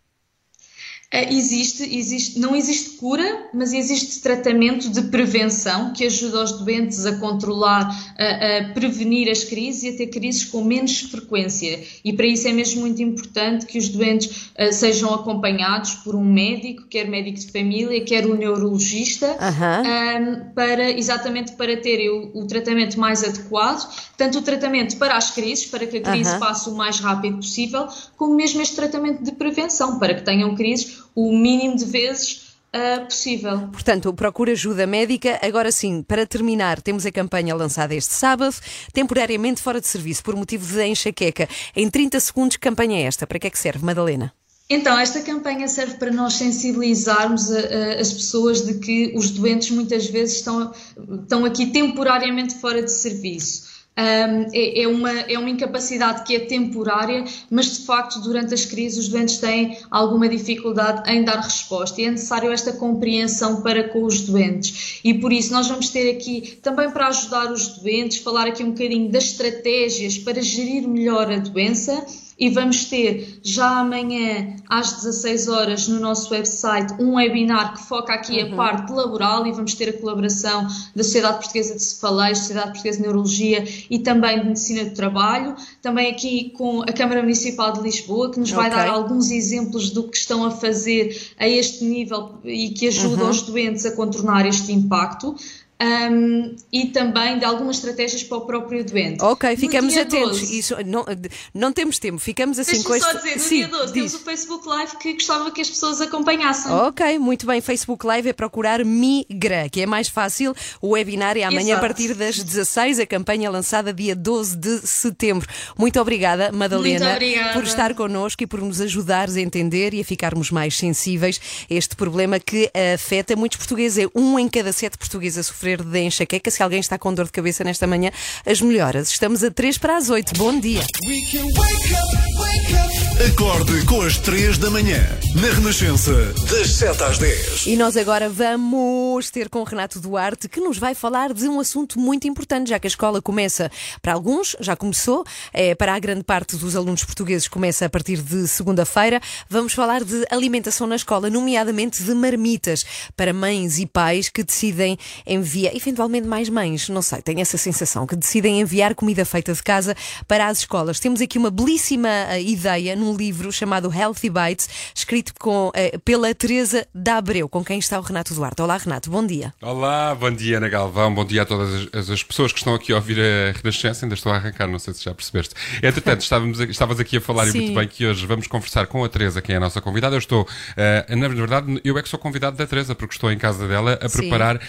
Eh, 1.11 1.33
existe, 1.33 1.83
existe, 1.97 2.39
não 2.39 2.55
existe 2.55 2.91
cura, 2.99 3.49
mas 3.55 3.73
existe 3.73 4.21
tratamento 4.21 4.91
de 4.91 5.01
prevenção 5.03 5.91
que 5.95 6.05
ajuda 6.05 6.45
os 6.45 6.53
doentes 6.53 7.07
a 7.07 7.17
controlar, 7.17 7.89
a, 8.19 8.59
a, 8.59 8.75
prevenir 8.75 9.31
as 9.31 9.43
crises 9.43 9.85
e 9.85 9.89
a 9.89 9.97
ter 9.97 10.09
crises 10.09 10.45
com 10.45 10.63
menos 10.63 11.01
frequência. 11.01 11.83
E 12.05 12.13
para 12.13 12.27
isso 12.27 12.47
é 12.47 12.53
mesmo 12.53 12.83
muito 12.83 13.03
importante 13.03 13.65
que 13.65 13.79
os 13.79 13.89
doentes 13.89 14.51
uh, 14.59 14.71
sejam 14.71 15.15
acompanhados 15.15 15.95
por 15.95 16.15
um 16.15 16.23
médico, 16.23 16.87
quer 16.91 17.09
médico 17.09 17.39
de 17.39 17.53
família, 17.53 18.05
quer 18.05 18.27
o 18.27 18.35
um 18.35 18.37
neurologista, 18.37 19.35
um, 19.41 19.87
ehm, 19.87 20.53
para, 20.55 20.91
exatamente 20.91 21.53
para 21.53 21.75
terem 21.79 22.11
o, 22.11 22.43
o, 22.43 22.47
tratamento 22.47 23.01
mais 23.01 23.25
adequado, 23.25 23.91
tanto 24.15 24.41
o 24.41 24.43
tratamento 24.43 24.99
para 24.99 25.17
as 25.17 25.31
crises, 25.31 25.65
para 25.65 25.87
que 25.87 25.97
a 25.97 26.03
crise 26.03 26.39
passe 26.39 26.69
o 26.69 26.75
mais 26.75 27.00
rápido 27.00 27.37
possível, 27.37 27.87
como 28.15 28.35
mesmo 28.35 28.61
este 28.61 28.77
tratamento 28.77 29.23
de 29.23 29.33
prevenção, 29.33 29.99
para 29.99 30.12
que 30.12 30.23
tenham 30.23 30.55
crises 30.55 30.98
o 31.14 31.37
mínimo 31.37 31.76
de 31.76 31.85
vezes 31.85 32.49
uh, 32.75 33.05
possível. 33.05 33.69
Portanto, 33.69 34.12
procura 34.12 34.52
ajuda 34.52 34.87
médica. 34.87 35.38
Agora 35.43 35.71
sim, 35.73 36.02
para 36.02 36.26
terminar, 36.26 36.81
temos 36.81 37.07
a 37.07 37.12
campanha 37.12 37.55
lançada 37.55 37.95
este 37.95 38.14
sábado, 38.14 38.55
temporariamente 38.93 39.62
fora 39.62 39.81
de 39.81 39.87
serviço 39.87 40.23
por 40.23 40.37
motivo 40.37 40.67
de 40.67 40.85
enxaqueca. 40.85 41.49
Em 41.75 41.88
30 41.90 42.21
segundos, 42.21 42.57
campanha 42.57 42.99
é 42.99 43.02
esta. 43.02 43.26
Para 43.26 43.38
que 43.38 43.47
é 43.47 43.50
que 43.50 43.59
serve, 43.59 43.85
Madalena? 43.85 44.33
Então, 44.71 44.99
esta 44.99 45.23
campanha 45.23 45.67
serve 45.67 45.95
para 45.95 46.11
nós 46.11 46.35
sensibilizarmos 46.35 47.50
a, 47.50 47.59
a, 47.59 48.00
as 48.00 48.12
pessoas 48.12 48.67
de 48.67 48.75
que 48.75 49.14
os 49.17 49.31
doentes 49.31 49.71
muitas 49.71 50.07
vezes 50.07 50.37
estão, 50.37 50.73
estão 51.23 51.45
aqui 51.47 51.67
temporariamente 51.67 52.55
fora 52.57 52.83
de 52.83 52.93
serviço 52.93 53.68
é, 54.00 54.83
é, 54.83 54.88
uma, 54.88 55.11
é 55.11 55.38
uma 55.38 55.50
incapacidade 55.50 56.23
que 56.25 56.37
é 56.37 56.40
temporária, 56.40 57.25
mas 57.50 57.78
de 57.78 57.85
facto 57.85 58.21
durante 58.21 58.55
as 58.55 58.64
crises 58.64 59.07
os 59.07 59.09
doentes 59.09 59.38
têm 59.38 59.78
alguma 59.90 60.28
dificuldade 60.28 61.11
em 61.11 61.25
dar 61.25 61.40
resposta 61.40 62.00
e 62.00 62.05
é 62.05 62.11
necessário 62.11 62.52
esta 62.52 62.73
compreensão 62.73 63.61
para 63.61 63.88
com 63.88 64.05
os 64.05 64.21
doentes. 64.21 65.00
E 65.02 65.14
por 65.14 65.33
isso 65.33 65.52
nós 65.52 65.67
vamos 65.69 65.88
ter 65.88 66.11
aqui, 66.11 66.59
também 66.62 66.90
para 66.90 67.09
ajudar 67.09 67.50
os 67.50 67.69
doentes, 67.78 68.19
falar 68.19 68.47
aqui 68.47 68.62
um 68.62 68.71
bocadinho 68.71 69.11
das 69.11 69.25
estratégias 69.25 70.17
para 70.19 70.40
gerir 70.40 70.87
melhor 70.87 71.31
a 71.31 71.38
doença 71.38 72.05
e 72.38 72.49
vamos 72.50 72.85
ter 72.85 73.40
já 73.42 73.80
amanhã 73.80 74.57
às 74.68 74.92
16 74.92 75.49
horas 75.49 75.88
no 75.88 75.99
nosso 75.99 76.33
website 76.33 76.95
um 77.00 77.14
webinar 77.14 77.75
que 77.75 77.87
foca 77.87 78.14
aqui 78.14 78.42
uhum. 78.42 78.52
a 78.52 78.57
parte 78.57 78.92
laboral 78.92 79.47
e 79.47 79.52
vamos 79.52 79.75
ter 79.75 79.88
a 79.88 79.92
colaboração 79.92 80.66
da 80.95 81.02
Sociedade 81.02 81.38
Portuguesa 81.38 81.75
de 81.75 81.83
Cefaleiros, 81.83 82.38
Sociedade 82.38 82.68
Portuguesa 82.68 82.99
de 82.99 83.02
Neurologia 83.02 83.64
e 83.90 83.99
também 83.99 84.40
de 84.40 84.47
Medicina 84.47 84.85
do 84.85 84.95
Trabalho, 84.95 85.57
também 85.83 86.11
aqui 86.11 86.50
com 86.50 86.83
a 86.83 86.92
Câmara 86.92 87.23
Municipal 87.23 87.73
de 87.73 87.80
Lisboa 87.80 88.30
que 88.30 88.38
nos 88.38 88.50
vai 88.50 88.68
okay. 88.68 88.78
dar 88.78 88.88
alguns 88.88 89.30
exemplos 89.30 89.90
do 89.90 90.04
que 90.04 90.16
estão 90.16 90.45
a 90.45 90.50
fazer 90.50 91.35
a 91.38 91.49
este 91.49 91.85
nível 91.85 92.38
e 92.45 92.71
que 92.71 92.87
ajuda 92.87 93.25
uhum. 93.25 93.30
os 93.30 93.42
doentes 93.42 93.85
a 93.85 93.97
contornar 93.97 94.47
este 94.47 94.73
impacto. 94.73 95.35
Um, 95.80 96.56
e 96.73 96.87
também 96.87 97.38
de 97.38 97.44
algumas 97.44 97.76
estratégias 97.76 98.25
para 98.25 98.38
o 98.38 98.40
próprio 98.40 98.85
doente. 98.85 99.23
Ok, 99.23 99.56
ficamos 99.56 99.97
atentos. 99.97 100.40
12, 100.40 100.58
Isso, 100.58 100.76
não, 100.85 101.04
não 101.54 101.73
temos 101.73 101.99
tempo, 101.99 102.18
ficamos 102.18 102.58
assim 102.58 102.82
com 102.82 102.99
só 102.99 103.12
dizer, 103.12 103.37
no 103.37 103.40
Sim, 103.40 103.56
dia 103.58 103.68
12 103.68 103.85
diz. 103.87 103.92
temos 103.92 104.14
o 104.14 104.18
Facebook 104.18 104.68
Live 104.68 104.97
que 104.97 105.12
gostava 105.12 105.50
que 105.52 105.61
as 105.61 105.70
pessoas 105.70 106.00
acompanhassem. 106.00 106.73
Ok, 106.73 107.18
muito 107.20 107.47
bem. 107.47 107.61
Facebook 107.61 108.04
Live 108.04 108.28
é 108.28 108.32
procurar 108.32 108.85
Migra, 108.85 109.68
que 109.68 109.80
é 109.80 109.87
mais 109.87 110.08
fácil. 110.08 110.52
O 110.80 110.90
webinar 110.90 111.37
é 111.37 111.44
amanhã 111.44 111.75
Exato. 111.75 111.78
a 111.85 111.88
partir 111.88 112.14
das 112.14 112.42
16, 112.42 112.99
a 112.99 113.06
campanha 113.06 113.49
lançada 113.49 113.92
dia 113.92 114.16
12 114.16 114.56
de 114.56 114.78
setembro. 114.87 115.49
Muito 115.78 116.00
obrigada, 116.00 116.50
Madalena, 116.50 117.04
muito 117.04 117.16
obrigada. 117.16 117.52
por 117.52 117.62
estar 117.62 117.94
connosco 117.94 118.42
e 118.42 118.47
por 118.47 118.61
nos 118.61 118.80
ajudares 118.80 119.37
a 119.37 119.40
entender 119.40 119.94
e 119.94 120.00
a 120.00 120.04
ficarmos 120.04 120.50
mais 120.50 120.76
sensíveis 120.76 121.40
a 121.70 121.75
este 121.75 121.94
problema 121.94 122.40
que 122.40 122.68
afeta 122.94 123.37
muitos 123.37 123.58
portugueses. 123.58 124.04
É 124.04 124.18
um 124.18 124.38
em 124.38 124.49
cada 124.49 124.73
sete 124.73 124.99
portugueses 124.99 125.38
a 125.38 125.42
sofrer 125.44 125.68
de 125.77 126.01
enxaqueca. 126.01 126.51
Se 126.51 126.63
alguém 126.63 126.81
está 126.81 126.99
com 126.99 127.13
dor 127.13 127.27
de 127.27 127.33
cabeça 127.33 127.63
nesta 127.63 127.87
manhã, 127.87 128.11
as 128.47 128.61
melhoras. 128.61 129.11
Estamos 129.11 129.45
a 129.45 129.51
3 129.51 129.79
para 129.79 129.97
as 129.97 130.09
8. 130.09 130.33
Bom 130.39 130.59
dia. 130.59 130.81
Acorde 133.27 133.85
com 133.85 134.01
as 134.03 134.17
3 134.17 134.59
da 134.59 134.71
manhã, 134.71 135.05
na 135.35 135.49
Renascença, 135.53 136.13
das 136.49 136.71
7 136.77 137.03
às 137.03 137.19
10. 137.19 137.67
E 137.67 137.77
nós 137.77 137.97
agora 137.97 138.29
vamos 138.29 139.29
ter 139.29 139.49
com 139.49 139.59
o 139.59 139.65
Renato 139.65 139.99
Duarte, 139.99 140.49
que 140.49 140.61
nos 140.61 140.79
vai 140.79 140.95
falar 140.95 141.35
de 141.35 141.49
um 141.49 141.59
assunto 141.59 141.99
muito 141.99 142.29
importante, 142.29 142.71
já 142.71 142.79
que 142.79 142.87
a 142.87 142.89
escola 142.89 143.21
começa, 143.21 143.73
para 144.01 144.13
alguns, 144.13 144.55
já 144.61 144.77
começou, 144.77 145.25
é, 145.53 145.75
para 145.75 145.95
a 145.95 145.99
grande 145.99 146.23
parte 146.23 146.57
dos 146.57 146.77
alunos 146.77 147.03
portugueses 147.03 147.49
começa 147.49 147.87
a 147.87 147.91
partir 147.91 148.23
de 148.23 148.47
segunda-feira. 148.47 149.21
Vamos 149.51 149.73
falar 149.73 150.05
de 150.05 150.25
alimentação 150.31 150.87
na 150.87 150.95
escola, 150.95 151.29
nomeadamente 151.29 152.05
de 152.05 152.15
marmitas, 152.15 152.87
para 153.17 153.33
mães 153.33 153.81
e 153.81 153.87
pais 153.87 154.29
que 154.29 154.45
decidem 154.45 154.97
enviar, 155.27 155.58
eventualmente 155.67 156.27
mais 156.27 156.49
mães, 156.49 156.88
não 156.88 157.03
sei, 157.03 157.23
tenho 157.23 157.41
essa 157.41 157.57
sensação, 157.57 158.07
que 158.07 158.17
decidem 158.17 158.61
enviar 158.61 158.95
comida 158.95 159.25
feita 159.25 159.53
de 159.53 159.62
casa 159.62 159.97
para 160.27 160.47
as 160.47 160.59
escolas. 160.59 161.00
Temos 161.00 161.21
aqui 161.21 161.38
uma 161.38 161.50
belíssima 161.50 162.09
uh, 162.09 162.38
ideia 162.38 162.95
num 162.95 163.17
livro 163.17 163.53
chamado 163.53 163.93
Healthy 163.93 164.31
Bites, 164.31 164.69
escrito 164.95 165.33
com, 165.38 165.69
uh, 165.69 165.99
pela 166.00 166.35
Teresa 166.35 166.87
da 166.95 167.17
Abreu, 167.17 167.49
com 167.49 167.65
quem 167.65 167.79
está 167.79 167.99
o 167.99 168.03
Renato 168.03 168.35
Duarte. 168.35 168.62
Olá, 168.62 168.77
Renato, 168.77 169.11
bom 169.11 169.25
dia. 169.25 169.53
Olá, 169.61 170.15
bom 170.15 170.31
dia, 170.31 170.59
Ana 170.59 170.69
Galvão, 170.69 171.15
bom 171.15 171.25
dia 171.25 171.43
a 171.43 171.45
todas 171.45 171.88
as, 171.93 172.11
as 172.11 172.23
pessoas 172.23 172.53
que 172.53 172.59
estão 172.59 172.75
aqui 172.75 172.93
a 172.93 172.97
ouvir 172.97 173.19
a 173.19 173.53
Renascença. 173.57 174.05
Ainda 174.05 174.15
estou 174.15 174.33
a 174.33 174.37
arrancar, 174.37 174.67
não 174.67 174.79
sei 174.79 174.95
se 174.95 175.05
já 175.05 175.15
percebeste. 175.15 175.55
Entretanto, 175.83 176.21
estávamos, 176.23 176.61
estavas 176.61 177.00
aqui 177.00 177.17
a 177.17 177.21
falar 177.21 177.47
Sim. 177.47 177.59
e 177.59 177.61
muito 177.62 177.79
bem 177.79 177.88
que 177.88 178.07
hoje 178.07 178.27
vamos 178.27 178.47
conversar 178.47 178.87
com 178.87 179.05
a 179.05 179.09
Teresa, 179.09 179.41
quem 179.41 179.55
é 179.55 179.59
a 179.59 179.61
nossa 179.61 179.81
convidada. 179.81 180.15
Eu 180.15 180.19
estou, 180.19 180.43
uh, 180.43 181.17
na 181.17 181.29
verdade, 181.29 181.81
eu 181.85 181.97
é 181.99 182.03
que 182.03 182.09
sou 182.09 182.19
convidado 182.19 182.57
da 182.57 182.67
Teresa, 182.67 182.95
porque 182.95 183.15
estou 183.15 183.31
em 183.31 183.38
casa 183.38 183.67
dela 183.67 183.99
a 184.00 184.09
Sim. 184.09 184.19
preparar 184.19 184.61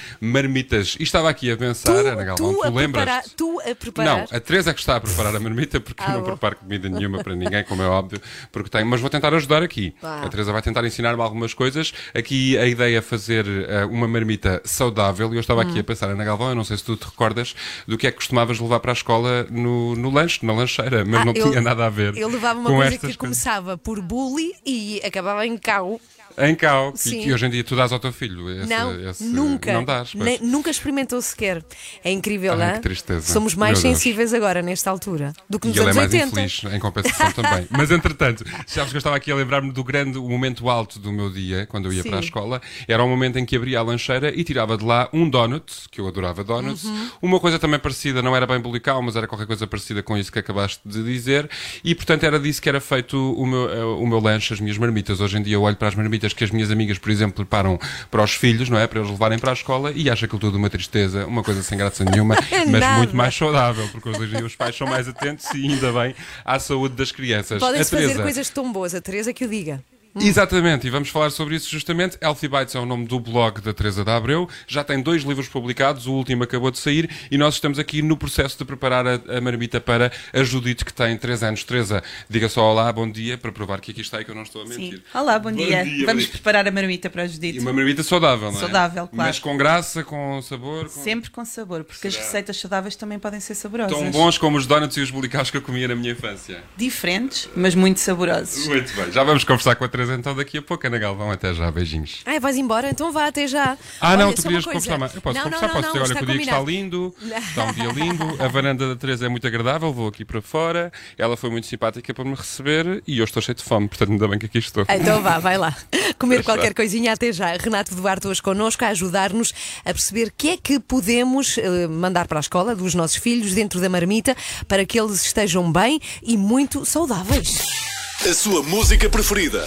marmitas. 0.80 0.96
E 1.00 1.04
estava 1.04 1.30
aqui 1.30 1.52
a 1.52 1.58
pensar, 1.58 1.92
tu, 1.92 2.08
Ana 2.08 2.24
Galvão, 2.24 2.54
tu, 2.54 2.62
tu 2.62 2.76
lembras? 2.76 3.34
Tu 3.36 3.60
a 3.60 3.76
preparar? 3.76 4.18
Não, 4.18 4.38
a 4.38 4.40
Teresa 4.40 4.72
é 4.72 4.74
que 4.74 4.80
está 4.80 4.96
a 4.96 5.02
preparar 5.02 5.36
a 5.36 5.40
marmita, 5.40 5.80
porque 5.80 6.04
ah, 6.06 6.12
eu 6.12 6.18
não 6.18 6.24
preparo 6.24 6.56
comida 6.58 6.90
nenhuma 6.90 7.24
para 7.24 7.36
ninguém, 7.36 7.64
como 7.64 7.82
é 7.82 7.88
óbvio, 7.88 8.22
porque 8.52 8.70
tenho, 8.70 8.86
mas 8.86 9.02
vou 9.02 9.10
tentar 9.10 9.34
ajudar 9.34 9.64
aqui. 9.64 9.96
A 10.02 10.28
Teresa 10.30 10.52
vai 10.52 10.62
tentar 10.62 10.86
ensinar-me 10.86 11.22
algumas 11.22 11.54
coisas. 11.54 11.94
Aqui 12.14 12.58
a 12.58 12.66
ideia 12.66 12.98
é 12.98 13.02
fazer 13.02 13.46
uh, 13.46 13.88
uma 13.90 14.08
marmita 14.08 14.62
saudável, 14.66 15.32
e 15.34 15.38
eu 15.38 15.42
estava 15.42 15.62
hum. 15.62 15.70
aqui 15.70 15.80
a 15.80 15.84
pensar, 15.84 16.10
Ana 16.10 16.24
Galvão, 16.24 16.50
eu 16.50 16.56
não 16.56 16.64
sei 16.64 16.78
se 16.78 16.84
tu 16.84 16.96
te 16.96 17.06
recordas 17.06 17.56
do 17.88 17.98
que 17.98 18.08
é 18.08 18.12
que 18.12 18.18
costumavas 18.18 18.60
levar 18.60 18.80
para 18.80 18.92
a 18.92 18.94
escola 18.94 19.46
no, 19.50 19.96
no 19.96 20.10
lanche, 20.10 20.46
na 20.46 20.54
lancheira, 20.54 21.06
mas 21.06 21.22
ah, 21.22 21.26
não 21.26 21.34
eu, 21.34 21.50
tinha 21.50 21.62
nada 21.62 21.86
a 21.86 21.90
ver. 21.90 22.18
Eu 22.18 22.30
levava 22.30 22.60
uma 22.60 22.70
coisa 22.70 22.92
que 22.92 23.00
coisas. 23.00 23.18
começava 23.18 23.78
por 23.78 24.02
bully 24.02 24.54
e 24.66 25.02
acabava 25.04 25.46
em 25.46 25.58
cau. 25.58 26.00
Em 26.40 26.56
cal, 26.56 26.94
que, 26.94 27.24
que, 27.24 27.34
hoje 27.34 27.46
em 27.46 27.50
dia 27.50 27.64
tu 27.64 27.76
dás 27.76 27.92
ao 27.92 28.00
teu 28.00 28.12
filho. 28.12 28.50
Esse, 28.50 28.70
não, 28.70 29.10
esse, 29.10 29.24
nunca. 29.24 29.74
Não 29.74 29.84
dás, 29.84 30.14
Nem, 30.14 30.40
nunca 30.42 30.70
experimentou 30.70 31.22
sequer. 31.22 31.64
É 32.04 32.12
incrível, 32.12 32.56
não 32.56 32.64
é? 32.64 32.80
Tristeza. 32.80 33.32
Somos 33.32 33.56
mais 33.56 33.82
Meu 33.82 33.94
sensíveis 33.94 34.32
Deus. 34.32 34.42
agora, 34.42 34.62
nesta 34.62 34.90
altura, 34.90 35.34
do 35.50 35.60
que 35.60 35.68
nos 35.68 35.78
e 35.78 35.80
anos 35.80 35.96
ele 35.96 36.06
é 36.06 36.08
mais 36.08 36.14
80. 36.14 36.42
infeliz, 36.42 36.74
em 36.74 36.80
compensação 36.80 37.32
também. 37.32 37.68
Mas, 37.72 37.92
entretanto, 37.92 38.44
sabes 38.66 38.92
que 38.92 38.96
eu 38.96 39.00
estava 39.00 39.16
aqui 39.16 39.32
a 39.32 39.36
lembrar-me 39.36 39.72
do 39.72 39.84
grande 39.84 40.18
momento 40.18 40.70
alto 40.70 41.00
do 41.00 41.12
meu 41.12 41.30
dia, 41.30 41.66
quando 41.68 41.86
eu 41.86 41.94
ia 41.94 42.04
Sim. 42.04 42.10
para 42.10 42.20
a 42.20 42.22
escola. 42.22 42.62
Era 42.88 43.04
o 43.04 43.08
momento 43.10 43.38
em 43.38 43.46
que 43.46 43.56
abria 43.56 43.80
a 43.80 43.82
lancheira 43.82 44.34
e 44.34 44.44
tirava 44.44 44.78
de 44.78 44.86
lá 44.86 45.10
um 45.12 45.30
donut, 45.30 45.90
que 45.92 46.00
eu 46.00 46.08
adorava 46.08 46.44
donuts. 46.44 46.84
Uhum. 46.84 47.10
Uma 47.22 47.40
coisa 47.40 47.60
também 47.60 47.80
parecida, 47.80 48.22
não 48.22 48.36
era 48.36 48.48
bem 48.48 48.60
bulical, 48.60 49.02
mas 49.02 49.16
era 49.16 49.28
qualquer 49.28 49.48
coisa 49.48 49.68
parecida 49.68 50.02
com 50.02 50.18
isso 50.18 50.32
que 50.32 50.40
acabaste 50.40 50.82
de 50.86 51.04
dizer. 51.04 51.50
E, 51.84 51.94
portanto, 51.94 52.24
era 52.24 52.40
disso 52.40 52.62
que 52.62 52.70
era 52.70 52.80
feito 52.80 53.18
o 53.34 53.46
meu, 53.46 53.70
eh, 53.70 53.84
o 53.84 54.08
meu 54.08 54.20
lanche, 54.20 54.54
as 54.54 54.60
minhas 54.60 54.78
marmitas. 54.78 55.20
Hoje 55.20 55.38
em 55.38 55.42
dia 55.42 55.56
eu 55.56 55.62
olho 55.62 55.76
para 55.76 55.88
as 55.88 55.96
marmitas 55.96 56.29
que 56.34 56.44
as 56.44 56.52
minhas 56.52 56.72
amigas, 56.72 56.98
por 56.98 57.12
exemplo, 57.12 57.36
preparam 57.36 57.80
para 58.10 58.24
os 58.24 58.34
filhos, 58.34 58.70
não 58.70 58.78
é? 58.78 58.88
Para 58.88 59.00
eles 59.00 59.12
levarem 59.12 59.40
para 59.40 59.52
a 59.52 59.54
escola 59.54 59.92
e 59.96 60.10
acha 60.10 60.26
aquilo 60.26 60.40
tudo 60.40 60.58
uma 60.58 60.70
tristeza, 60.70 61.26
uma 61.26 61.44
coisa 61.44 61.62
sem 61.64 61.78
graça 61.78 62.04
nenhuma, 62.04 62.36
mas 62.68 62.82
Nada. 62.82 62.98
muito 62.98 63.16
mais 63.16 63.36
saudável, 63.36 63.88
porque 63.92 64.10
hoje 64.10 64.34
em 64.34 64.38
dia 64.38 64.46
os 64.46 64.56
pais 64.56 64.76
são 64.76 64.88
mais 64.88 65.08
atentos 65.08 65.46
e 65.54 65.68
ainda 65.68 65.92
bem 65.92 66.16
à 66.44 66.60
saúde 66.60 66.96
das 66.96 67.12
crianças. 67.12 67.60
Podem 67.60 67.84
fazer 67.84 68.22
coisas 68.22 68.50
tão 68.50 68.72
boas, 68.72 68.96
a 68.96 69.02
Teresa 69.02 69.34
que 69.34 69.46
o 69.46 69.48
diga. 69.48 69.84
Hum. 70.16 70.22
Exatamente, 70.22 70.88
e 70.88 70.90
vamos 70.90 71.10
falar 71.10 71.30
sobre 71.30 71.56
isso 71.56 71.70
justamente. 71.70 72.18
Healthy 72.20 72.48
Bites 72.48 72.74
é 72.74 72.80
o 72.80 72.86
nome 72.86 73.06
do 73.06 73.20
blog 73.20 73.62
da 73.62 73.72
Teresa 73.74 74.04
da 74.04 74.16
Abreu, 74.16 74.50
já 74.68 74.84
tem 74.84 75.02
dois 75.02 75.22
livros 75.22 75.48
publicados, 75.48 76.08
o 76.08 76.14
último 76.14 76.44
acabou 76.44 76.72
de 76.72 76.80
sair 76.80 77.08
e 77.30 77.38
nós 77.38 77.54
estamos 77.54 77.78
aqui 77.78 78.02
no 78.02 78.18
processo 78.18 78.58
de 78.58 78.66
preparar 78.66 79.06
a, 79.06 79.38
a 79.38 79.40
marmita 79.40 79.80
para 79.80 80.12
a 80.34 80.44
Judite, 80.44 80.84
que 80.84 80.92
tem 80.92 81.16
3 81.16 81.44
anos. 81.44 81.64
Teresa, 81.64 82.02
diga 82.28 82.50
só 82.50 82.64
olá, 82.64 82.92
bom 82.92 83.10
dia, 83.10 83.38
para 83.38 83.52
provar 83.52 83.80
que 83.80 83.92
aqui 83.92 84.02
está 84.02 84.20
e 84.20 84.26
que 84.26 84.32
eu 84.32 84.36
não 84.36 84.42
estou 84.42 84.64
a 84.64 84.66
mentir. 84.66 84.98
Sim. 84.98 85.02
Olá, 85.14 85.38
bom, 85.38 85.52
bom 85.52 85.58
dia. 85.58 85.84
dia. 85.84 86.06
Vamos 86.08 86.26
preparar 86.26 86.68
a 86.68 86.72
marmita 86.72 87.08
para 87.08 87.24
a 87.24 87.28
Judite. 87.28 87.60
E 87.60 87.62
uma 87.62 87.72
marmita 87.72 88.02
saudável, 88.02 88.52
não 88.52 88.58
é? 88.58 88.62
Saudável, 88.62 89.08
claro. 89.08 89.30
Mas 89.30 89.38
com 89.38 89.56
graça, 89.56 90.04
com 90.04 90.42
sabor? 90.42 90.86
Com... 90.86 91.04
Sempre 91.04 91.30
com 91.30 91.46
sabor, 91.46 91.84
porque 91.84 92.10
Será? 92.10 92.20
as 92.20 92.26
receitas 92.26 92.58
saudáveis 92.58 92.96
também 92.96 93.20
podem 93.20 93.40
ser 93.40 93.54
saborosas. 93.54 93.96
Tão 93.96 94.10
bons 94.10 94.40
como 94.40 94.58
os 94.58 94.66
donuts 94.66 94.98
e 94.98 95.02
os 95.02 95.12
bolicaus 95.12 95.52
que 95.52 95.58
eu 95.58 95.62
comia 95.62 95.88
na 95.88 95.96
minha 95.96 96.14
infância. 96.14 96.64
Diferentes, 96.76 97.48
mas 97.56 97.76
muito 97.76 98.00
saborosos. 98.00 98.68
Muito 98.68 98.92
bem, 98.96 99.12
já 99.12 99.24
vamos 99.24 99.44
conversar 99.44 99.76
com 99.76 99.86
a 99.86 99.88
Teresa 99.88 99.99
então 100.10 100.36
daqui 100.36 100.58
a 100.58 100.62
pouco. 100.62 100.86
Ana 100.86 100.98
Galvão, 100.98 101.32
até 101.32 101.54
já, 101.54 101.70
beijinhos. 101.72 102.22
Ai, 102.26 102.40
vais 102.40 102.58
embora? 102.58 102.90
Então 102.90 103.12
vá, 103.12 103.28
até 103.28 103.48
já. 103.48 103.78
Ah, 104.00 104.14
olha, 104.14 104.26
não, 104.26 104.34
tu 104.34 104.44
querias 104.44 104.66
conversar 104.66 104.98
mais. 104.98 105.14
Eu 105.16 105.22
posso 105.22 105.36
não, 105.38 105.44
conversar, 105.44 105.68
não, 105.68 105.74
não, 105.74 105.82
posso 105.82 105.94
dizer, 105.94 106.04
olha, 106.04 106.16
que 106.16 106.24
o 106.24 106.26
dia 106.28 106.42
está 106.42 106.60
lindo, 106.62 107.16
está 107.22 107.66
um 107.66 107.74
dia 107.74 107.92
lindo, 107.92 108.44
a 108.44 108.48
varanda 108.48 108.88
da 108.88 108.96
Teresa 108.96 109.26
é 109.26 109.30
muito 109.30 109.46
agradável, 109.46 109.92
vou 109.92 110.08
aqui 110.08 110.24
para 110.24 110.42
fora, 110.42 110.92
ela 111.18 111.36
foi 111.36 111.50
muito 111.50 111.68
simpática 111.68 112.14
para 112.14 112.24
me 112.24 112.36
receber 112.36 113.04
e 113.06 113.20
eu 113.20 113.26
estou 113.26 113.42
cheio 113.42 113.56
de 113.56 113.64
fome, 113.64 113.88
portanto, 113.88 114.12
ainda 114.12 114.28
bem 114.28 114.40
que 114.40 114.46
aqui 114.46 114.60
estou. 114.60 114.86
Então 114.90 115.22
vá, 115.22 115.40
vai 115.40 115.58
lá. 115.58 115.76
Comer 116.18 116.44
qualquer 116.44 116.74
coisinha 116.74 117.14
até 117.14 117.32
já. 117.32 117.56
Renato 117.58 117.96
Duarte 117.96 118.28
hoje 118.28 118.42
connosco 118.42 118.84
a 118.86 118.90
ajudar-nos 118.90 119.54
a 119.86 119.94
perceber 119.94 120.28
o 120.28 120.32
que 120.36 120.50
é 120.50 120.58
que 120.58 120.80
podemos 120.80 121.58
uh, 121.58 121.90
mandar 121.90 122.28
para 122.28 122.40
a 122.40 122.42
escola 122.42 122.76
dos 122.76 122.94
nossos 122.94 123.18
filhos 123.18 123.54
dentro 123.54 123.80
da 123.80 123.90
marmita 123.90 124.36
para 124.68 124.86
que 124.86 125.00
eles 125.00 125.26
estejam 125.26 125.72
bem 125.72 126.00
e 126.24 126.38
muito 126.38 126.86
saudáveis. 126.86 127.99
A 128.28 128.34
sua 128.34 128.62
música 128.62 129.08
preferida. 129.10 129.66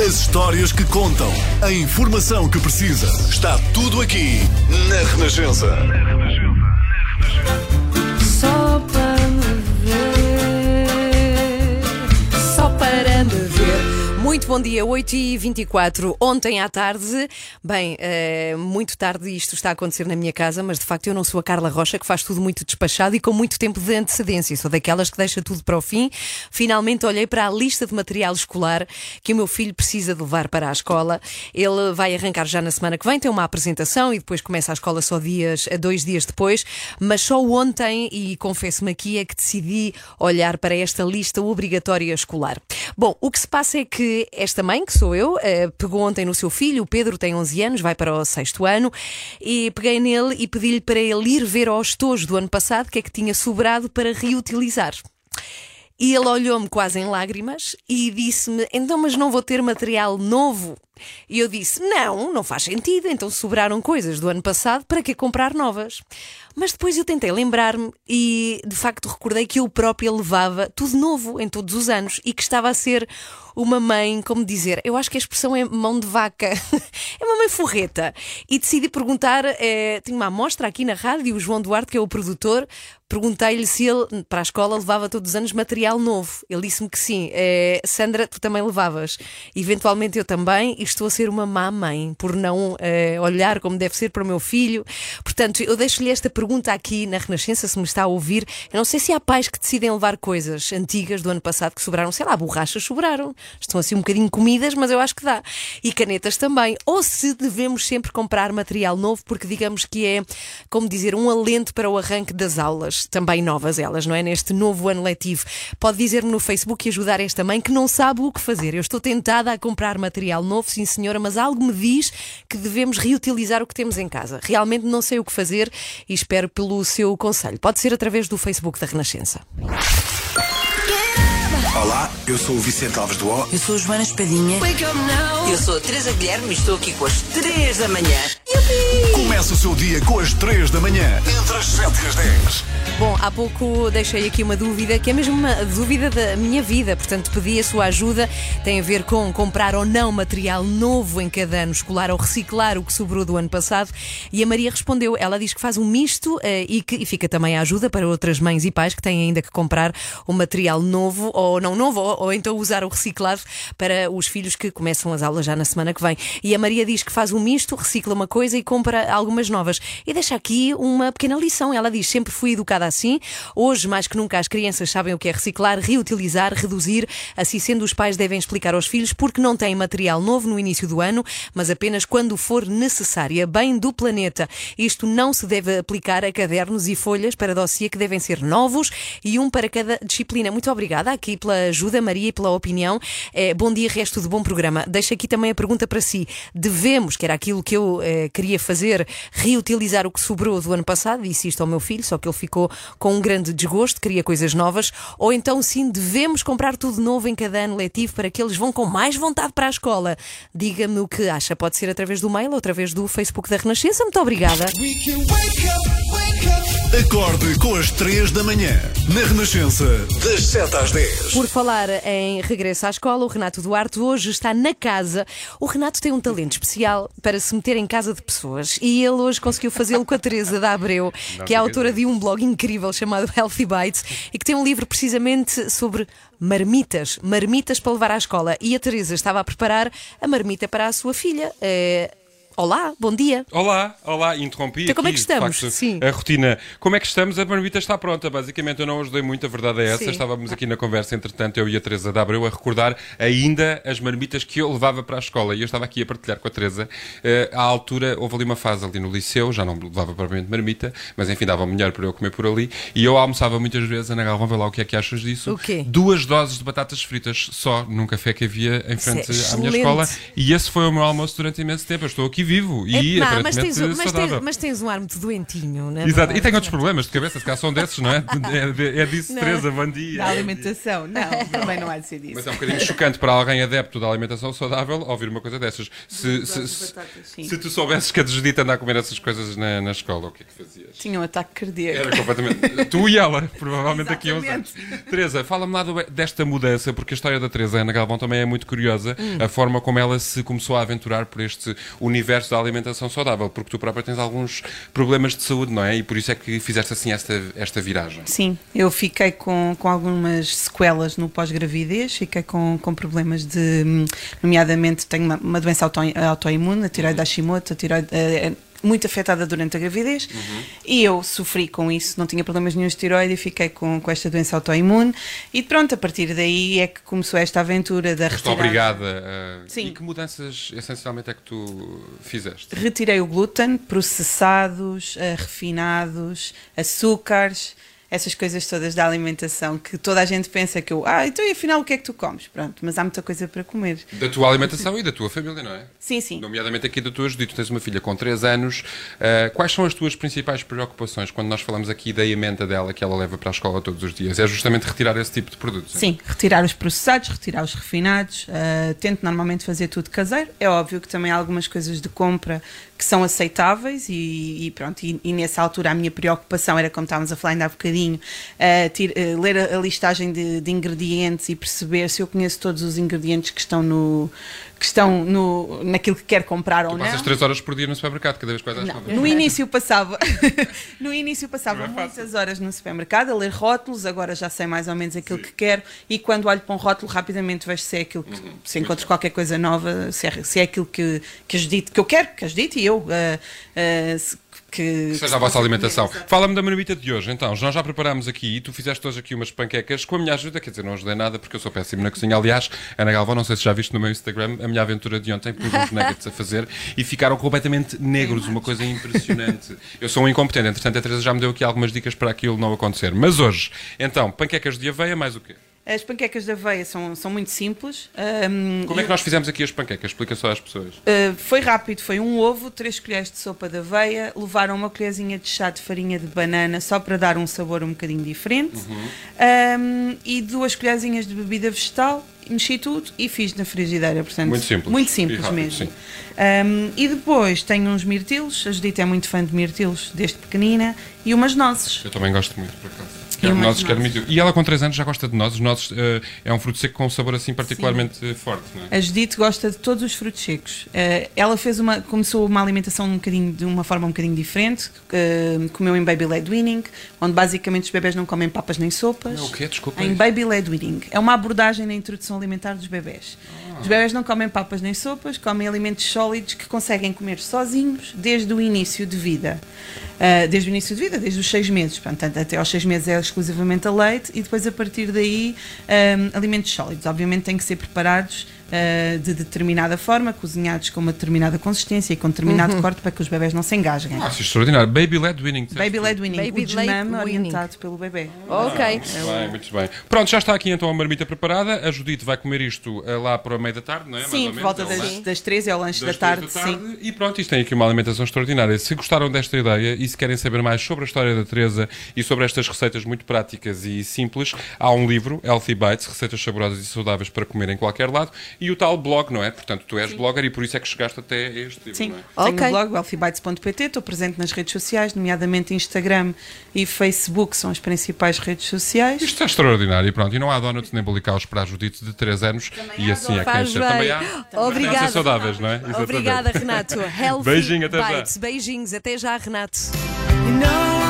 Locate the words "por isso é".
306.02-306.34, 510.50-510.80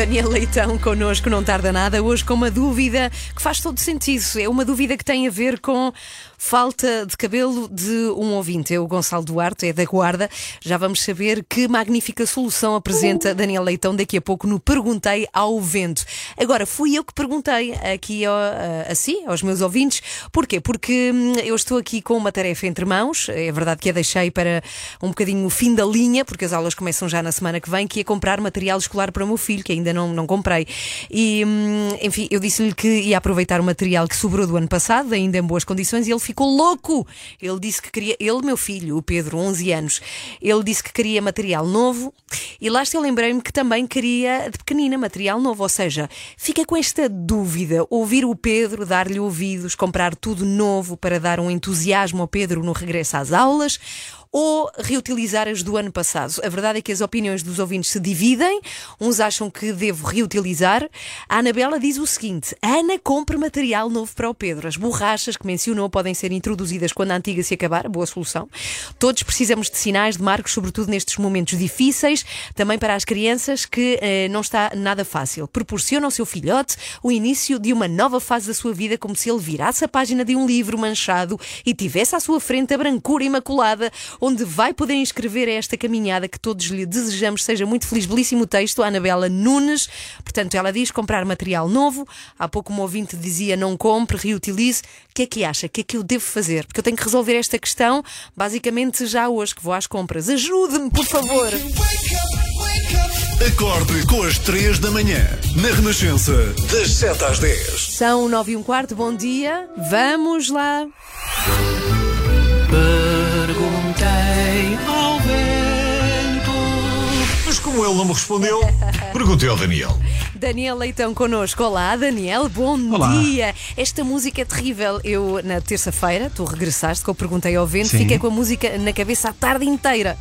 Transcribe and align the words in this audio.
Daniel 0.00 0.30
Leitão 0.30 0.78
connosco, 0.78 1.28
não 1.28 1.44
tarda 1.44 1.70
nada, 1.70 2.02
hoje 2.02 2.24
com 2.24 2.32
uma 2.32 2.50
dúvida 2.50 3.12
que 3.36 3.42
faz 3.42 3.60
todo 3.60 3.78
sentido. 3.78 4.24
É 4.40 4.48
uma 4.48 4.64
dúvida 4.64 4.96
que 4.96 5.04
tem 5.04 5.28
a 5.28 5.30
ver 5.30 5.60
com 5.60 5.92
falta 6.40 7.04
de 7.06 7.18
cabelo 7.18 7.68
de 7.68 8.08
um 8.16 8.32
ouvinte. 8.32 8.74
É 8.74 8.80
o 8.80 8.86
Gonçalo 8.86 9.22
Duarte, 9.22 9.66
é 9.66 9.72
da 9.74 9.84
Guarda. 9.84 10.28
Já 10.62 10.78
vamos 10.78 11.02
saber 11.02 11.44
que 11.46 11.68
magnífica 11.68 12.24
solução 12.24 12.74
apresenta 12.74 13.34
Daniel 13.34 13.62
Leitão 13.62 13.94
daqui 13.94 14.16
a 14.16 14.22
pouco 14.22 14.46
no 14.46 14.58
Perguntei 14.58 15.28
ao 15.34 15.60
Vento. 15.60 16.02
Agora, 16.38 16.64
fui 16.64 16.96
eu 16.96 17.04
que 17.04 17.12
perguntei 17.12 17.74
aqui 17.74 18.24
a, 18.24 18.86
a 18.90 18.94
si, 18.94 19.22
aos 19.26 19.42
meus 19.42 19.60
ouvintes. 19.60 20.02
Porquê? 20.32 20.60
Porque 20.60 21.12
hum, 21.14 21.34
eu 21.44 21.54
estou 21.54 21.76
aqui 21.76 22.00
com 22.00 22.16
uma 22.16 22.32
tarefa 22.32 22.66
entre 22.66 22.86
mãos. 22.86 23.28
É 23.28 23.52
verdade 23.52 23.82
que 23.82 23.90
a 23.90 23.92
deixei 23.92 24.30
para 24.30 24.62
um 25.02 25.08
bocadinho 25.08 25.44
o 25.44 25.50
fim 25.50 25.74
da 25.74 25.84
linha, 25.84 26.24
porque 26.24 26.46
as 26.46 26.54
aulas 26.54 26.72
começam 26.74 27.06
já 27.06 27.22
na 27.22 27.32
semana 27.32 27.60
que 27.60 27.68
vem, 27.68 27.86
que 27.86 28.00
é 28.00 28.04
comprar 28.04 28.40
material 28.40 28.78
escolar 28.78 29.12
para 29.12 29.22
o 29.22 29.26
meu 29.26 29.36
filho, 29.36 29.62
que 29.62 29.72
ainda 29.72 29.92
não, 29.92 30.14
não 30.14 30.26
comprei. 30.26 30.66
E, 31.10 31.44
hum, 31.46 31.98
enfim, 32.00 32.28
eu 32.30 32.40
disse-lhe 32.40 32.74
que 32.74 32.88
ia 32.88 33.18
aproveitar 33.18 33.60
o 33.60 33.64
material 33.64 34.08
que 34.08 34.16
sobrou 34.16 34.46
do 34.46 34.56
ano 34.56 34.68
passado, 34.68 35.12
ainda 35.12 35.36
em 35.36 35.42
boas 35.42 35.64
condições, 35.64 36.08
e 36.08 36.10
ele 36.10 36.29
ficou 36.30 36.48
louco. 36.48 37.06
Ele 37.40 37.58
disse 37.58 37.82
que 37.82 37.90
queria, 37.90 38.16
ele, 38.18 38.42
meu 38.42 38.56
filho, 38.56 38.96
o 38.96 39.02
Pedro, 39.02 39.36
11 39.38 39.72
anos, 39.72 40.00
ele 40.40 40.62
disse 40.62 40.82
que 40.82 40.92
queria 40.92 41.20
material 41.20 41.66
novo 41.66 42.14
e 42.60 42.68
lá 42.70 42.82
eu 42.92 43.00
lembrei-me 43.00 43.40
que 43.40 43.52
também 43.52 43.86
queria 43.86 44.48
de 44.50 44.58
pequenina 44.58 44.96
material 44.96 45.40
novo. 45.40 45.62
Ou 45.62 45.68
seja, 45.68 46.08
fica 46.36 46.64
com 46.64 46.76
esta 46.76 47.08
dúvida: 47.08 47.86
ouvir 47.90 48.24
o 48.24 48.34
Pedro, 48.34 48.86
dar-lhe 48.86 49.18
ouvidos, 49.18 49.74
comprar 49.74 50.14
tudo 50.14 50.44
novo 50.44 50.96
para 50.96 51.18
dar 51.18 51.40
um 51.40 51.50
entusiasmo 51.50 52.22
ao 52.22 52.28
Pedro 52.28 52.62
no 52.62 52.72
regresso 52.72 53.16
às 53.16 53.32
aulas 53.32 53.78
ou 54.32 54.70
reutilizar 54.78 55.48
as 55.48 55.62
do 55.62 55.76
ano 55.76 55.90
passado. 55.90 56.40
A 56.44 56.48
verdade 56.48 56.78
é 56.78 56.82
que 56.82 56.92
as 56.92 57.00
opiniões 57.00 57.42
dos 57.42 57.58
ouvintes 57.58 57.90
se 57.90 57.98
dividem. 57.98 58.60
Uns 59.00 59.18
acham 59.18 59.50
que 59.50 59.72
devo 59.72 60.06
reutilizar. 60.06 60.88
A 61.28 61.38
Anabela 61.38 61.80
diz 61.80 61.98
o 61.98 62.06
seguinte: 62.06 62.54
Ana 62.62 62.98
compra 62.98 63.36
material 63.36 63.90
novo 63.90 64.14
para 64.14 64.30
o 64.30 64.34
Pedro. 64.34 64.68
As 64.68 64.76
borrachas 64.76 65.36
que 65.36 65.46
mencionou 65.46 65.90
podem 65.90 66.14
ser 66.14 66.30
introduzidas 66.30 66.92
quando 66.92 67.10
a 67.10 67.16
antiga 67.16 67.42
se 67.42 67.54
acabar. 67.54 67.88
Boa 67.88 68.06
solução. 68.06 68.48
Todos 68.98 69.22
precisamos 69.22 69.68
de 69.68 69.76
sinais, 69.76 70.16
de 70.16 70.22
marcos, 70.22 70.52
sobretudo 70.52 70.90
nestes 70.90 71.16
momentos 71.16 71.58
difíceis. 71.58 72.24
Também 72.54 72.78
para 72.78 72.94
as 72.94 73.04
crianças 73.04 73.66
que 73.66 73.98
eh, 74.00 74.28
não 74.28 74.40
está 74.40 74.70
nada 74.76 75.04
fácil. 75.04 75.48
Proporciona 75.48 76.06
ao 76.06 76.10
seu 76.10 76.24
filhote 76.24 76.76
o 77.02 77.10
início 77.10 77.58
de 77.58 77.72
uma 77.72 77.88
nova 77.88 78.20
fase 78.20 78.46
da 78.46 78.54
sua 78.54 78.72
vida, 78.72 78.96
como 78.96 79.16
se 79.16 79.28
ele 79.28 79.40
virasse 79.40 79.84
a 79.84 79.88
página 79.88 80.24
de 80.24 80.36
um 80.36 80.46
livro 80.46 80.78
manchado 80.78 81.38
e 81.66 81.74
tivesse 81.74 82.14
à 82.14 82.20
sua 82.20 82.38
frente 82.38 82.72
a 82.74 82.78
brancura 82.78 83.24
imaculada 83.24 83.90
onde 84.20 84.44
vai 84.44 84.74
poder 84.74 84.94
inscrever 84.94 85.48
esta 85.48 85.76
caminhada 85.76 86.28
que 86.28 86.38
todos 86.38 86.66
lhe 86.66 86.84
desejamos 86.84 87.44
seja 87.44 87.64
muito 87.64 87.86
feliz. 87.86 88.06
Belíssimo 88.06 88.46
texto, 88.46 88.82
a 88.82 88.88
Anabela 88.88 89.28
Nunes. 89.28 89.88
Portanto, 90.22 90.54
ela 90.54 90.72
diz 90.72 90.90
comprar 90.90 91.24
material 91.24 91.68
novo. 91.68 92.06
Há 92.38 92.48
pouco 92.48 92.72
um 92.72 92.80
ouvinte 92.80 93.16
dizia 93.16 93.56
não 93.56 93.76
compre, 93.76 94.16
reutilize. 94.16 94.82
O 95.10 95.14
que 95.14 95.22
é 95.22 95.26
que 95.26 95.44
acha? 95.44 95.66
O 95.66 95.70
que 95.70 95.80
é 95.80 95.84
que 95.84 95.96
eu 95.96 96.02
devo 96.02 96.24
fazer? 96.24 96.66
Porque 96.66 96.80
eu 96.80 96.84
tenho 96.84 96.96
que 96.96 97.04
resolver 97.04 97.34
esta 97.34 97.58
questão 97.58 98.02
basicamente 98.36 99.06
já 99.06 99.28
hoje 99.28 99.54
que 99.54 99.62
vou 99.62 99.72
às 99.72 99.86
compras. 99.86 100.28
Ajude-me, 100.28 100.90
por 100.90 101.04
favor. 101.06 101.50
Acorde 103.46 104.06
com 104.06 104.22
as 104.22 104.38
3 104.38 104.78
da 104.80 104.90
manhã, 104.90 105.26
na 105.56 105.68
Renascença, 105.74 106.32
das 106.70 106.90
7 106.90 107.24
às 107.24 107.38
10. 107.38 107.96
São 107.96 108.28
9 108.28 108.52
e 108.52 108.56
um 108.56 108.62
quarto, 108.62 108.94
bom 108.94 109.14
dia. 109.14 109.66
Vamos 109.90 110.50
lá. 110.50 110.86
Ele 117.90 117.98
não 117.98 118.04
me 118.04 118.12
respondeu, 118.12 118.60
perguntei 119.12 119.48
ao 119.48 119.56
Daniel. 119.56 119.98
Daniel 120.34 120.76
Leitão 120.76 121.12
connosco. 121.12 121.62
Olá, 121.64 121.96
Daniel, 121.96 122.48
bom 122.48 122.78
Olá. 122.94 123.08
dia. 123.08 123.54
Esta 123.76 124.04
música 124.04 124.40
é 124.40 124.44
terrível. 124.44 125.00
Eu, 125.02 125.40
na 125.44 125.60
terça-feira, 125.60 126.30
tu 126.34 126.44
regressaste, 126.44 127.04
que 127.04 127.10
eu 127.10 127.14
perguntei 127.14 127.56
ao 127.56 127.66
vento, 127.66 127.88
Sim. 127.88 127.98
fiquei 127.98 128.18
com 128.18 128.28
a 128.28 128.30
música 128.30 128.78
na 128.78 128.92
cabeça 128.92 129.30
a 129.30 129.32
tarde 129.32 129.66
inteira. 129.66 130.16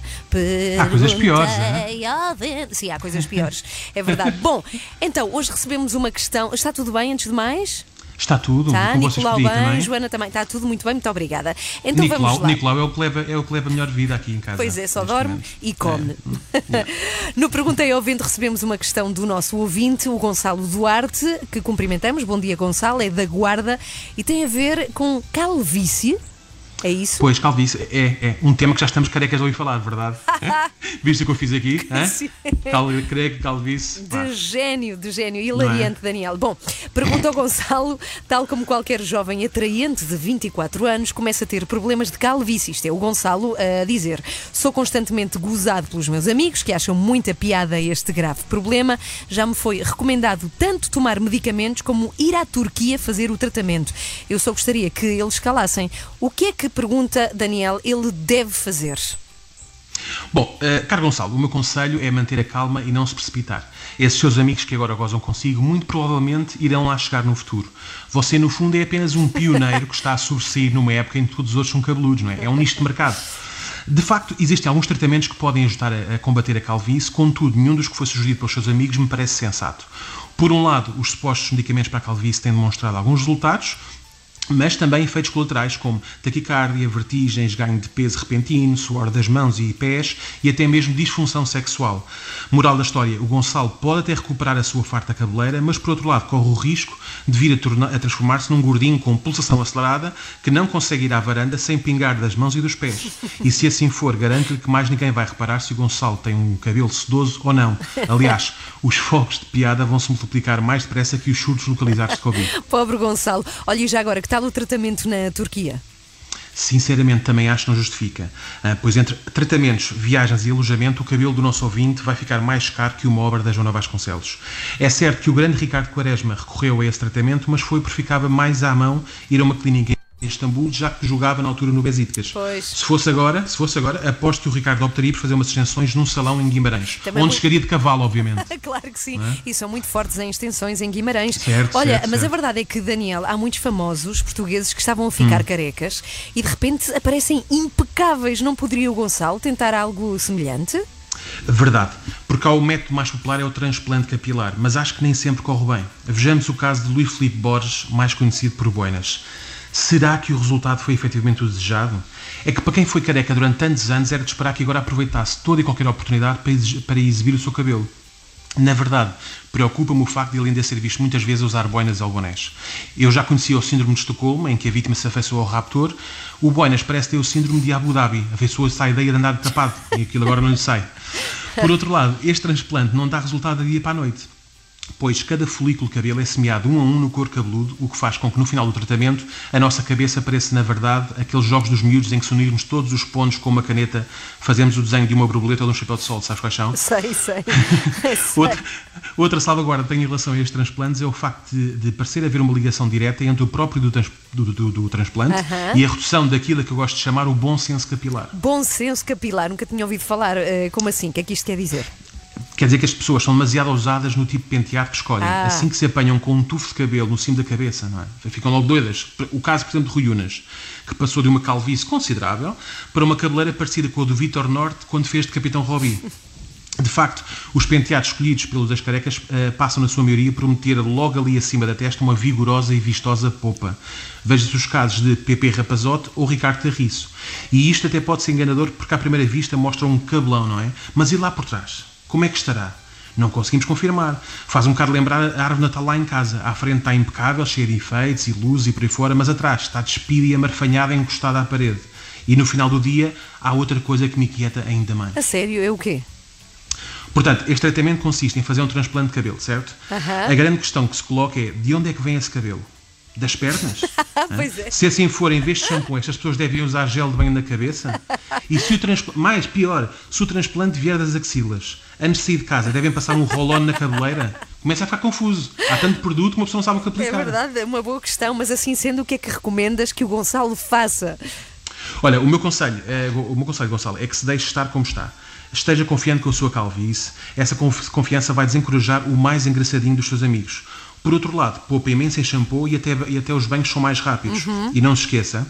Há 0.80 0.86
coisas 0.88 1.14
piores, 1.14 1.52
Perguntei 1.52 2.06
ao 2.06 2.36
vento. 2.36 2.76
Sim, 2.76 2.92
há 2.92 3.00
coisas 3.00 3.26
piores. 3.26 3.64
É 3.96 4.02
verdade. 4.02 4.38
bom, 4.42 4.64
então, 5.00 5.30
hoje 5.32 5.52
recebemos 5.52 5.94
uma 5.94 6.12
questão. 6.12 6.54
Está 6.54 6.74
tudo 6.74 6.92
bem, 6.92 7.14
antes 7.14 7.28
de 7.28 7.34
mais? 7.34 7.86
Está 8.20 8.38
tudo, 8.38 8.68
Está, 8.68 8.94
com 8.94 9.00
vocês 9.00 9.16
Nicolau 9.16 9.38
aí 9.38 9.44
bem, 9.44 9.54
também. 9.54 9.82
Joana 9.82 10.10
também. 10.10 10.28
Está 10.28 10.46
tudo 10.46 10.68
muito 10.68 10.84
bem, 10.84 10.94
muito 10.94 11.10
obrigada. 11.10 11.56
Então 11.84 12.06
vamos 12.06 12.12
Nicolau, 12.12 12.40
lá. 12.40 12.48
Nicolau 12.48 12.80
é 12.80 12.84
o, 12.84 12.90
que 12.90 13.00
leva, 13.00 13.22
é 13.32 13.38
o 13.38 13.44
que 13.44 13.54
leva 13.54 13.70
a 13.70 13.72
melhor 13.72 13.88
vida 13.88 14.14
aqui 14.14 14.34
em 14.34 14.42
casa. 14.42 14.58
Pois 14.58 14.78
é, 14.78 14.86
só 14.88 15.06
dorme 15.06 15.36
momento. 15.36 15.50
e 15.62 15.74
come. 15.74 16.16
no 17.36 17.50
Perguntei 17.50 17.92
ao 17.92 18.02
Vento 18.02 18.22
recebemos 18.22 18.62
uma 18.62 18.78
questão 18.78 19.12
do 19.12 19.26
nosso 19.26 19.56
ouvinte, 19.56 20.10
o 20.10 20.18
Gonçalo 20.18 20.68
Duarte, 20.68 21.26
que 21.50 21.62
cumprimentamos. 21.62 22.24
Bom 22.26 22.40
dia, 22.40 22.56
Gonçalo, 22.58 23.02
é 23.02 23.10
da 23.10 23.26
Guarda 23.26 23.80
e 24.18 24.24
tem 24.24 24.44
a 24.44 24.48
ver 24.48 24.92
com 24.94 25.22
calvície. 25.32 26.18
É 26.84 26.90
isso? 26.90 27.18
Pois, 27.20 27.38
calvície, 27.40 27.82
é, 27.92 28.16
é 28.22 28.36
um 28.42 28.54
tema 28.54 28.74
que 28.74 28.80
já 28.80 28.86
estamos 28.86 29.10
carecas 29.10 29.40
de 29.40 29.44
ouvir 29.44 29.56
falar, 29.56 29.78
verdade? 29.80 30.18
Viste 31.04 31.24
o 31.24 31.26
que 31.26 31.32
eu 31.32 31.36
fiz 31.36 31.52
aqui? 31.52 31.80
Cal, 32.72 32.88
creio 33.08 33.32
que 33.32 33.40
calvície. 33.40 34.04
pá. 34.04 34.24
De 34.24 34.34
gênio, 34.34 34.96
de 34.96 35.12
gênio. 35.12 35.42
é? 35.42 35.46
Hilariante, 35.46 36.02
Daniel. 36.02 36.38
Bom, 36.38 36.56
pergunta 36.94 37.28
ao 37.28 37.34
Gonçalo, 37.34 38.00
tal 38.28 38.48
como 38.48 38.66
qualquer 38.66 39.02
jovem 39.02 39.46
atraente 39.46 40.06
de 40.06 40.16
24 40.16 40.86
anos, 40.86 41.12
começa 41.12 41.44
a 41.44 41.48
ter 41.48 41.66
problemas 41.66 42.10
de 42.10 42.18
calvície. 42.18 42.72
Isto 42.72 42.88
é 42.88 42.92
o 42.92 42.96
Gonçalo 42.96 43.56
a 43.58 43.84
dizer. 43.86 44.24
Sou 44.54 44.72
constantemente 44.72 45.38
gozado 45.38 45.88
pelos 45.88 46.08
meus 46.08 46.28
amigos, 46.28 46.64
que 46.64 46.72
acham 46.72 46.96
muita 46.96 47.34
piada 47.34 47.80
este 47.80 48.14
grave 48.14 48.44
problema. 48.44 48.98
Já 49.28 49.46
me 49.46 49.54
foi 49.54 49.82
recomendado 49.84 50.50
tanto 50.58 50.90
tomar 50.90 51.20
medicamentos 51.20 51.82
como 51.82 52.14
ir 52.18 52.36
à 52.36 52.46
Turquia 52.46 52.98
fazer 52.98 53.32
o 53.32 53.38
tratamento. 53.38 53.94
Eu 54.30 54.40
só 54.40 54.52
gostaria 54.52 54.90
que 54.90 55.06
eles 55.06 55.40
calassem. 55.40 55.90
O 56.20 56.30
que 56.30 56.46
é 56.46 56.52
que, 56.52 56.69
pergunta 56.70 57.32
Daniel, 57.34 57.80
ele 57.84 58.12
deve 58.12 58.52
fazer? 58.52 59.00
Bom, 60.32 60.58
uh, 60.62 60.86
caro 60.88 61.02
Gonçalo, 61.02 61.36
o 61.36 61.40
meu 61.40 61.50
conselho 61.50 62.04
é 62.04 62.10
manter 62.10 62.40
a 62.40 62.44
calma 62.44 62.82
e 62.82 62.92
não 62.92 63.06
se 63.06 63.14
precipitar. 63.14 63.70
Esses 63.98 64.20
seus 64.20 64.38
amigos 64.38 64.64
que 64.64 64.74
agora 64.74 64.94
gozam 64.94 65.20
consigo, 65.20 65.62
muito 65.62 65.86
provavelmente 65.86 66.58
irão 66.60 66.86
lá 66.86 66.98
chegar 66.98 67.24
no 67.24 67.36
futuro. 67.36 67.70
Você, 68.10 68.40
no 68.40 68.50
fundo, 68.50 68.76
é 68.76 68.82
apenas 68.82 69.16
um 69.16 69.28
pioneiro 69.28 69.88
que 69.88 69.96
está 69.96 70.14
a 70.14 70.18
sobressair 70.18 70.74
numa 70.74 70.94
época 70.94 71.20
em 71.20 71.26
que 71.26 71.36
todos 71.36 71.52
os 71.52 71.58
outros 71.58 71.72
são 71.72 71.82
cabeludos, 71.82 72.24
não 72.24 72.32
é? 72.32 72.46
É 72.46 72.50
um 72.50 72.56
nicho 72.56 72.78
de 72.78 72.84
mercado. 72.84 73.18
De 73.88 74.02
facto, 74.02 74.36
existem 74.40 74.70
alguns 74.70 74.86
tratamentos 74.86 75.28
que 75.28 75.36
podem 75.36 75.66
ajudar 75.66 75.92
a, 75.92 76.16
a 76.16 76.20
combater 76.20 76.56
a 76.56 76.62
calvície, 76.62 77.10
contudo, 77.12 77.58
nenhum 77.58 77.76
dos 77.76 77.88
que 77.88 77.96
foi 77.96 78.06
sugerido 78.06 78.38
pelos 78.38 78.54
seus 78.54 78.68
amigos 78.68 78.98
me 78.98 79.08
parece 79.08 79.34
sensato. 79.34 79.86
Por 80.38 80.52
um 80.52 80.64
lado, 80.64 80.94
os 80.98 81.12
supostos 81.12 81.52
medicamentos 81.52 81.90
para 81.90 81.98
a 81.98 82.02
calvície 82.02 82.42
têm 82.42 82.54
demonstrado 82.54 82.96
alguns 82.96 83.20
resultados, 83.22 83.76
mas 84.50 84.76
também 84.76 85.04
efeitos 85.04 85.32
colaterais 85.32 85.78
como 85.78 86.02
taquicardia, 86.22 86.88
vertigens, 86.88 87.56
ganho 87.56 87.80
de 87.80 87.90
peso 87.90 88.18
repentino, 88.20 88.76
suor 88.78 89.10
das 89.10 89.28
mãos 89.28 89.60
e 89.60 89.74
pés 89.74 90.18
e 90.44 90.50
até 90.50 90.68
mesmo 90.68 90.94
disfunção 90.94 91.46
sexual. 91.46 92.08
Moral 92.52 92.76
da 92.76 92.84
história, 92.84 93.22
o 93.22 93.26
Gonçalo 93.26 93.70
pode 93.70 94.02
até 94.02 94.14
recuperar 94.14 94.58
a 94.58 94.64
sua 94.64 94.84
farta 94.84 95.14
cabeleira, 95.14 95.62
mas 95.62 95.78
por 95.78 95.92
outro 95.92 96.08
lado 96.08 96.28
corre 96.28 96.50
o 96.50 96.54
risco 96.54 96.98
de 97.28 97.38
vir 97.38 97.60
a, 97.60 97.96
a 97.96 98.00
transformar-se 98.00 98.52
num 98.52 98.62
gordinho 98.62 99.00
com 99.00 99.16
pulsação 99.16 99.62
acelerada 99.62 100.14
que 100.44 100.52
não 100.52 100.68
consegue 100.68 101.06
ir 101.06 101.14
à 101.14 101.20
varanda 101.20 101.58
sem 101.58 101.78
pingar 101.78 102.16
das 102.16 102.36
mãos 102.36 102.56
e 102.56 102.62
dos 102.62 102.76
pés. 102.76 103.12
E 103.44 103.52
se 103.52 103.68
assim 103.68 103.90
for, 103.90 104.16
garanto-lhe 104.16 104.60
que 104.60 104.70
mais 104.70 104.90
ninguém 104.90 105.12
vai 105.12 105.26
reparar 105.26 105.60
se 105.60 105.74
o 105.74 105.76
Gonçalo 105.76 106.18
tem 106.18 106.34
um 106.34 106.58
cabelo 106.58 106.90
sedoso 106.90 107.42
ou 107.44 107.54
não. 107.54 107.78
Aliás, 108.08 108.54
os 108.82 108.96
fogos 108.96 109.40
de 109.40 109.46
piada 109.46 109.86
vão 109.86 110.00
se 110.00 110.10
multiplicar 110.10 110.62
mais 110.62 110.84
depressa 110.84 111.18
que 111.18 111.32
os 111.32 111.40
surtos 111.40 111.68
localizados 111.68 112.16
de 112.16 112.22
Covid. 112.22 112.62
Pobre 112.70 112.98
Gonçalo. 112.98 113.46
Olha, 113.66 113.80
e 113.80 113.88
já 113.88 114.00
agora, 114.00 114.22
que 114.22 114.30
tal 114.30 114.39
o 114.48 114.52
tratamento 114.52 115.08
na 115.08 115.32
Turquia? 115.34 115.82
Sinceramente, 116.54 117.24
também 117.24 117.50
acho 117.50 117.66
que 117.66 117.72
não 117.72 117.78
justifica. 117.78 118.30
Ah, 118.62 118.76
pois 118.82 118.98
entre 118.98 119.16
tratamentos, 119.16 119.94
viagens 119.96 120.46
e 120.46 120.52
alojamento, 120.52 121.02
o 121.02 121.06
cabelo 121.06 121.32
do 121.32 121.42
nosso 121.42 121.64
ouvinte 121.64 122.02
vai 122.02 122.16
ficar 122.16 122.42
mais 122.42 122.70
caro 122.70 122.96
que 122.96 123.08
uma 123.08 123.22
obra 123.22 123.42
da 123.42 123.52
Joana 123.52 123.72
Vasconcelos. 123.72 124.40
É 124.78 124.90
certo 124.90 125.22
que 125.22 125.30
o 125.30 125.34
grande 125.34 125.58
Ricardo 125.58 125.90
Quaresma 125.90 126.36
recorreu 126.36 126.82
a 126.82 126.86
esse 126.86 127.00
tratamento, 127.00 127.50
mas 127.50 127.62
foi 127.62 127.80
porque 127.80 127.96
ficava 127.96 128.28
mais 128.28 128.62
à 128.64 128.76
mão 128.76 129.04
ir 129.32 129.40
a 129.40 129.44
uma 129.44 129.56
clínica 129.56 129.99
em 130.22 130.28
Istambul, 130.28 130.70
já 130.72 130.90
que 130.90 131.08
jogava 131.08 131.42
na 131.42 131.48
altura 131.48 131.72
no 131.72 131.82
Besíticas. 131.82 132.32
Pois. 132.34 132.66
Se 132.66 132.84
fosse 132.84 133.10
agora, 133.10 133.48
se 133.48 133.56
fosse 133.56 133.78
agora, 133.78 134.08
aposto 134.10 134.42
que 134.44 134.50
o 134.50 134.52
Ricardo 134.52 134.84
optaria 134.84 135.14
por 135.14 135.20
fazer 135.22 135.34
umas 135.34 135.48
extensões 135.48 135.96
num 135.96 136.06
salão 136.06 136.42
em 136.42 136.50
Guimarães, 136.50 136.96
Também 137.04 137.24
onde 137.24 137.30
muito- 137.32 137.36
chegaria 137.42 137.60
de 137.62 137.68
cavalo, 137.68 138.04
obviamente. 138.04 138.44
claro 138.62 138.92
que 138.92 139.00
sim. 139.00 139.18
É? 139.22 139.38
E 139.46 139.54
são 139.54 139.70
muito 139.70 139.88
fortes 139.88 140.18
em 140.20 140.30
extensões 140.30 140.82
em 140.82 140.92
Guimarães. 140.92 141.36
Certo, 141.36 141.78
Olha, 141.78 141.92
certo, 142.00 142.10
mas 142.10 142.20
a 142.20 142.22
certo. 142.22 142.32
verdade 142.32 142.60
é 142.60 142.66
que, 142.66 142.82
Daniel, 142.82 143.26
há 143.26 143.38
muitos 143.38 143.60
famosos 143.60 144.22
portugueses 144.22 144.74
que 144.74 144.82
estavam 144.82 145.06
a 145.06 145.08
Hum. 145.08 145.12
ficar 145.12 145.44
carecas 145.44 146.04
e 146.36 146.42
de 146.42 146.48
repente 146.50 146.92
aparecem 146.94 147.44
impecáveis. 147.50 148.42
Não 148.42 148.56
poderia 148.56 148.92
o 148.92 148.96
Gonçalo 148.96 149.40
tentar 149.40 149.74
algo 149.74 150.20
semelhante? 150.20 150.82
Verdade, 151.48 151.92
porque 152.28 152.48
há 152.48 152.52
o 152.52 152.62
método 152.62 152.94
mais 152.94 153.10
popular 153.12 153.40
é 153.40 153.44
o 153.44 153.52
transplante 153.52 154.08
capilar, 154.08 154.54
mas 154.58 154.76
acho 154.78 154.96
que 154.96 155.04
nem 155.04 155.14
sempre 155.14 155.42
corre 155.44 155.76
bem. 155.78 155.86
Vejamos 156.06 156.48
o 156.50 156.54
caso 156.54 156.84
de 156.88 156.94
Luís 156.94 157.12
Filipe 157.12 157.38
Borges, 157.38 157.86
mais 157.90 158.14
conhecido 158.14 158.56
por 158.56 158.70
Boinas. 158.70 159.24
Será 159.72 160.18
que 160.18 160.34
o 160.34 160.38
resultado 160.38 160.80
foi 160.80 160.94
efetivamente 160.94 161.44
o 161.44 161.48
desejado? 161.48 161.96
É 162.46 162.52
que 162.52 162.62
para 162.62 162.74
quem 162.74 162.86
foi 162.86 163.02
careca 163.02 163.34
durante 163.36 163.58
tantos 163.58 163.90
anos 163.92 164.12
era 164.12 164.24
de 164.24 164.30
esperar 164.32 164.54
que 164.54 164.64
agora 164.64 164.80
aproveitasse 164.80 165.38
toda 165.44 165.62
e 165.62 165.64
qualquer 165.64 165.88
oportunidade 165.88 166.40
para 166.40 166.52
exi- 166.52 166.80
para 166.82 167.00
exibir 167.00 167.34
o 167.36 167.40
seu 167.40 167.52
cabelo. 167.52 167.88
Na 168.58 168.74
verdade, 168.74 169.12
preocupa-me 169.52 170.02
o 170.02 170.06
facto 170.08 170.32
de 170.32 170.40
ele 170.40 170.50
ainda 170.50 170.64
ser 170.64 170.80
visto 170.80 171.00
muitas 171.02 171.22
vezes 171.22 171.44
usar 171.44 171.68
boinas 171.68 172.02
ou 172.02 172.10
bonés. 172.10 172.52
Eu 172.98 173.12
já 173.12 173.24
conhecia 173.24 173.56
o 173.58 173.62
síndrome 173.62 173.94
de 173.94 174.00
Estocolmo, 174.00 174.48
em 174.50 174.58
que 174.58 174.68
a 174.68 174.72
vítima 174.72 174.96
se 174.96 175.06
afeiçoou 175.08 175.42
ao 175.42 175.48
raptor. 175.48 175.96
O 176.42 176.50
boinas 176.50 176.82
parece 176.82 177.10
ter 177.10 177.18
o 177.18 177.24
síndrome 177.24 177.62
de 177.62 177.72
Abu 177.72 177.94
Dhabi, 177.94 178.26
afeiçoou-se 178.34 178.82
à 178.82 178.90
ideia 178.90 179.12
de 179.12 179.18
andar 179.18 179.34
de 179.34 179.44
tapado, 179.44 179.74
e 179.98 180.02
aquilo 180.02 180.24
agora 180.26 180.42
não 180.42 180.50
lhe 180.50 180.58
sai. 180.58 180.84
Por 181.62 181.70
outro 181.70 181.92
lado, 181.92 182.16
este 182.24 182.42
transplante 182.42 182.96
não 182.96 183.08
dá 183.08 183.20
resultado 183.20 183.60
da 183.60 183.64
dia 183.64 183.80
para 183.80 183.92
a 183.92 183.94
noite, 183.94 184.28
pois 184.98 185.22
cada 185.24 185.46
folículo 185.46 185.88
de 185.88 185.94
cabelo 185.96 186.20
é 186.22 186.26
semeado 186.26 186.68
um 186.70 186.80
a 186.80 186.84
um 186.84 187.00
no 187.00 187.10
couro 187.10 187.30
cabeludo, 187.30 187.76
o 187.80 187.88
que 187.88 187.98
faz 187.98 188.18
com 188.18 188.30
que 188.32 188.40
no 188.40 188.46
final 188.46 188.66
do 188.66 188.72
tratamento 188.74 189.26
a 189.54 189.60
nossa 189.60 189.82
cabeça 189.84 190.22
pareça, 190.22 190.56
na 190.56 190.62
verdade, 190.62 191.10
aqueles 191.20 191.46
jogos 191.46 191.70
dos 191.70 191.82
miúdos 191.82 192.12
em 192.12 192.20
que 192.20 192.26
se 192.26 192.34
unirmos 192.34 192.64
todos 192.64 192.92
os 192.94 193.04
pontos 193.04 193.38
com 193.38 193.50
uma 193.50 193.62
caneta, 193.64 194.08
fazemos 194.40 194.78
o 194.78 194.82
desenho 194.82 195.06
de 195.08 195.14
uma 195.14 195.28
borboleta 195.28 195.64
ou 195.64 195.72
de 195.72 195.76
um 195.78 195.80
chapéu 195.80 195.96
de 195.98 196.04
sol, 196.04 196.22
sabes 196.22 196.42
quais 196.42 196.54
são? 196.56 196.76
Sei, 196.76 197.14
sei. 197.14 197.44
Outra, 198.36 198.64
outra 199.18 199.40
salvaguarda 199.40 199.84
que 199.84 199.90
tem 199.90 200.00
em 200.02 200.06
relação 200.06 200.34
a 200.34 200.38
estes 200.38 200.52
transplantes 200.52 201.02
é 201.02 201.06
o 201.06 201.12
facto 201.12 201.52
de, 201.52 201.74
de 201.78 201.92
parecer 201.92 202.24
haver 202.24 202.42
uma 202.42 202.54
ligação 202.54 202.88
direta 202.88 203.24
entre 203.24 203.44
o 203.44 203.48
próprio 203.48 203.82
do, 203.82 203.92
trans- 203.92 204.12
do, 204.34 204.46
do- 204.46 204.72
do 204.72 204.90
transplante 204.90 205.34
Aham. 205.38 205.74
e 205.76 205.86
a 205.86 205.88
redução 205.90 206.28
daquilo 206.28 206.64
que 206.64 206.72
eu 206.72 206.78
gosto 206.78 206.96
de 206.96 207.02
chamar 207.02 207.28
o 207.28 207.34
bom 207.34 207.58
senso 207.58 207.88
capilar. 207.88 208.30
Bom 208.34 208.64
senso 208.64 209.04
capilar, 209.06 209.50
nunca 209.50 209.66
tinha 209.66 209.84
ouvido 209.84 210.02
falar. 210.02 210.38
Eh, 210.38 210.70
como 210.72 210.90
assim? 210.90 211.10
O 211.10 211.14
que 211.14 211.20
é 211.20 211.24
que 211.24 211.34
isto 211.34 211.46
quer 211.46 211.58
dizer? 211.58 211.86
Quer 212.56 212.66
dizer 212.66 212.78
que 212.78 212.86
as 212.86 212.94
pessoas 212.94 213.24
são 213.24 213.34
demasiado 213.34 213.70
ousadas 213.70 214.16
no 214.16 214.26
tipo 214.26 214.44
de 214.44 214.50
penteado 214.50 214.90
que 214.90 214.98
escolhem. 214.98 215.28
Ah. 215.28 215.46
Assim 215.46 215.70
que 215.70 215.78
se 215.78 215.86
apanham 215.86 216.20
com 216.20 216.34
um 216.34 216.44
tufo 216.44 216.70
de 216.70 216.74
cabelo 216.76 217.10
no 217.10 217.18
cimo 217.18 217.38
da 217.38 217.44
cabeça, 217.44 217.88
não 217.88 218.02
é? 218.02 218.30
Ficam 218.30 218.52
logo 218.52 218.68
doidas. 218.68 219.08
O 219.32 219.40
caso, 219.40 219.66
por 219.66 219.72
exemplo, 219.72 219.90
de 219.90 219.94
Rui 219.94 220.10
Unas, 220.10 220.44
que 220.88 220.96
passou 220.96 221.24
de 221.24 221.30
uma 221.30 221.40
calvície 221.40 221.86
considerável 221.86 222.56
para 222.94 223.04
uma 223.04 223.16
cabeleira 223.16 223.54
parecida 223.54 223.88
com 223.88 224.02
a 224.02 224.06
do 224.06 224.16
Vitor 224.16 224.48
Norte 224.48 224.86
quando 224.88 225.06
fez 225.06 225.26
de 225.26 225.32
Capitão 225.32 225.62
Robbie. 225.62 226.00
De 226.82 226.90
facto, 226.90 227.26
os 227.54 227.66
penteados 227.66 228.10
escolhidos 228.10 228.46
pelos 228.46 228.70
das 228.70 228.80
carecas 228.80 229.20
eh, 229.30 229.52
passam, 229.52 229.84
na 229.84 229.90
sua 229.90 230.04
maioria, 230.04 230.32
por 230.32 230.48
meter 230.48 230.78
logo 230.78 231.20
ali 231.20 231.38
acima 231.38 231.66
da 231.66 231.76
testa 231.76 232.04
uma 232.04 232.16
vigorosa 232.16 232.74
e 232.74 232.80
vistosa 232.80 233.30
popa. 233.30 233.78
Veja-se 234.24 234.56
os 234.56 234.66
casos 234.66 235.02
de 235.02 235.16
PP 235.16 235.50
Rapazote 235.50 236.10
ou 236.16 236.26
Ricardo 236.26 236.62
Carriço. 236.62 237.10
E 237.52 237.70
isto 237.70 237.88
até 237.88 238.00
pode 238.00 238.24
ser 238.24 238.32
enganador 238.32 238.72
porque, 238.72 238.94
à 238.94 238.98
primeira 238.98 239.26
vista, 239.26 239.58
mostra 239.58 239.86
um 239.86 240.00
cabelão, 240.00 240.48
não 240.48 240.60
é? 240.60 240.72
Mas 240.96 241.12
e 241.12 241.18
lá 241.18 241.30
por 241.30 241.44
trás? 241.44 241.84
Como 242.10 242.26
é 242.26 242.28
que 242.28 242.38
estará? 242.38 242.76
Não 243.16 243.30
conseguimos 243.30 243.66
confirmar. 243.66 244.20
Faz 244.48 244.66
um 244.66 244.72
bocado 244.72 244.92
lembrar 244.92 245.22
a 245.22 245.44
árvore 245.44 245.62
Natal 245.62 245.86
lá 245.86 245.96
em 245.96 246.04
casa. 246.04 246.42
À 246.44 246.56
frente 246.56 246.80
está 246.80 246.94
impecável, 246.94 247.46
cheia 247.46 247.68
de 247.68 247.76
efeitos 247.76 248.28
e 248.28 248.34
luz 248.34 248.66
e 248.66 248.72
por 248.72 248.82
aí 248.82 248.90
fora, 248.90 249.14
mas 249.14 249.30
atrás 249.30 249.62
está 249.62 249.80
despida 249.80 250.26
e 250.26 250.34
amarfanhada 250.34 250.94
encostada 250.94 251.40
à 251.40 251.46
parede. 251.46 251.80
E 252.28 252.36
no 252.36 252.48
final 252.48 252.68
do 252.68 252.80
dia 252.80 253.16
há 253.40 253.54
outra 253.54 253.80
coisa 253.80 254.10
que 254.10 254.18
me 254.18 254.26
inquieta 254.26 254.64
ainda 254.68 254.96
mais. 254.96 255.16
A 255.16 255.22
sério? 255.22 255.62
É 255.62 255.70
o 255.70 255.78
quê? 255.78 256.02
Portanto, 257.14 257.44
este 257.48 257.62
tratamento 257.62 258.02
consiste 258.02 258.40
em 258.40 258.44
fazer 258.44 258.62
um 258.62 258.68
transplante 258.68 259.10
de 259.10 259.14
cabelo, 259.14 259.40
certo? 259.40 259.76
A 259.92 260.34
grande 260.34 260.58
questão 260.58 260.88
que 260.88 260.96
se 260.96 261.04
coloca 261.04 261.40
é 261.40 261.52
de 261.52 261.76
onde 261.76 261.90
é 261.92 261.94
que 261.94 262.02
vem 262.02 262.16
esse 262.16 262.30
cabelo? 262.30 262.62
Das 263.20 263.36
pernas? 263.36 263.82
Pois 264.36 264.60
é. 264.60 264.70
Se 264.70 264.86
assim 264.86 265.08
for, 265.08 265.32
em 265.32 265.42
vez 265.42 265.58
de 265.60 265.66
shampoo, 265.66 265.98
estas 265.98 266.16
pessoas 266.16 266.38
devem 266.38 266.62
usar 266.62 266.86
gel 266.86 267.10
de 267.10 267.16
banho 267.18 267.32
na 267.32 267.42
cabeça? 267.42 268.00
E 268.50 268.60
se 268.60 268.74
o 268.76 268.78
transplante, 268.78 269.18
mais 269.18 269.48
pior, 269.48 269.92
se 270.12 270.22
o 270.22 270.26
transplante 270.28 270.78
vier 270.80 270.98
das 271.00 271.16
axilas, 271.16 271.82
antes 272.00 272.20
de 272.22 272.26
sair 272.28 272.38
de 272.38 272.44
casa, 272.44 272.70
devem 272.70 272.92
passar 272.92 273.16
um 273.16 273.24
roll-on 273.24 273.60
na 273.62 273.74
cabeleira? 273.74 274.36
Começa 274.62 274.84
a 274.84 274.88
ficar 274.88 274.98
confuso. 275.00 275.52
Há 275.70 275.78
tanto 275.78 276.00
produto 276.02 276.34
que 276.34 276.40
uma 276.40 276.46
pessoa 276.46 276.60
não 276.60 276.64
sabe 276.64 276.80
o 276.80 276.82
que 276.82 276.90
É 276.90 276.92
aplicar. 276.92 277.18
verdade, 277.24 277.60
é 277.60 277.66
uma 277.66 277.82
boa 277.82 278.00
questão, 278.00 278.34
mas 278.36 278.52
assim 278.52 278.76
sendo, 278.76 279.02
o 279.02 279.06
que 279.06 279.16
é 279.16 279.18
que 279.18 279.32
recomendas 279.32 279.92
que 279.92 280.04
o 280.04 280.08
Gonçalo 280.08 280.56
faça? 280.56 281.18
Olha, 282.04 282.20
o 282.22 282.28
meu 282.28 282.40
conselho, 282.40 282.82
é, 282.88 283.10
o 283.16 283.36
meu 283.36 283.46
conselho, 283.46 283.70
Gonçalo, 283.70 283.98
é 284.00 284.06
que 284.06 284.16
se 284.16 284.26
deixe 284.26 284.46
estar 284.46 284.66
como 284.72 284.84
está. 284.86 285.12
Esteja 285.52 285.84
confiante 285.84 286.22
com 286.22 286.30
a 286.30 286.34
sua 286.34 286.52
calvície. 286.52 287.12
Essa 287.36 287.56
conf- 287.56 287.90
confiança 287.90 288.32
vai 288.34 288.46
desencorajar 288.46 289.08
o 289.10 289.18
mais 289.18 289.48
engraçadinho 289.48 289.96
dos 289.96 290.08
seus 290.08 290.22
amigos. 290.22 290.64
Por 291.04 291.14
outro 291.14 291.36
lado, 291.36 291.62
poupa 291.68 291.90
imenso 291.90 292.20
em 292.20 292.24
shampoo 292.24 292.68
e 292.68 292.76
até, 292.76 292.96
e 293.08 293.18
até 293.18 293.34
os 293.34 293.46
banhos 293.46 293.70
são 293.70 293.82
mais 293.82 294.00
rápidos. 294.00 294.46
Uhum. 294.46 294.72
E 294.74 294.82
não 294.82 294.96
se 294.96 295.04
esqueça 295.04 295.48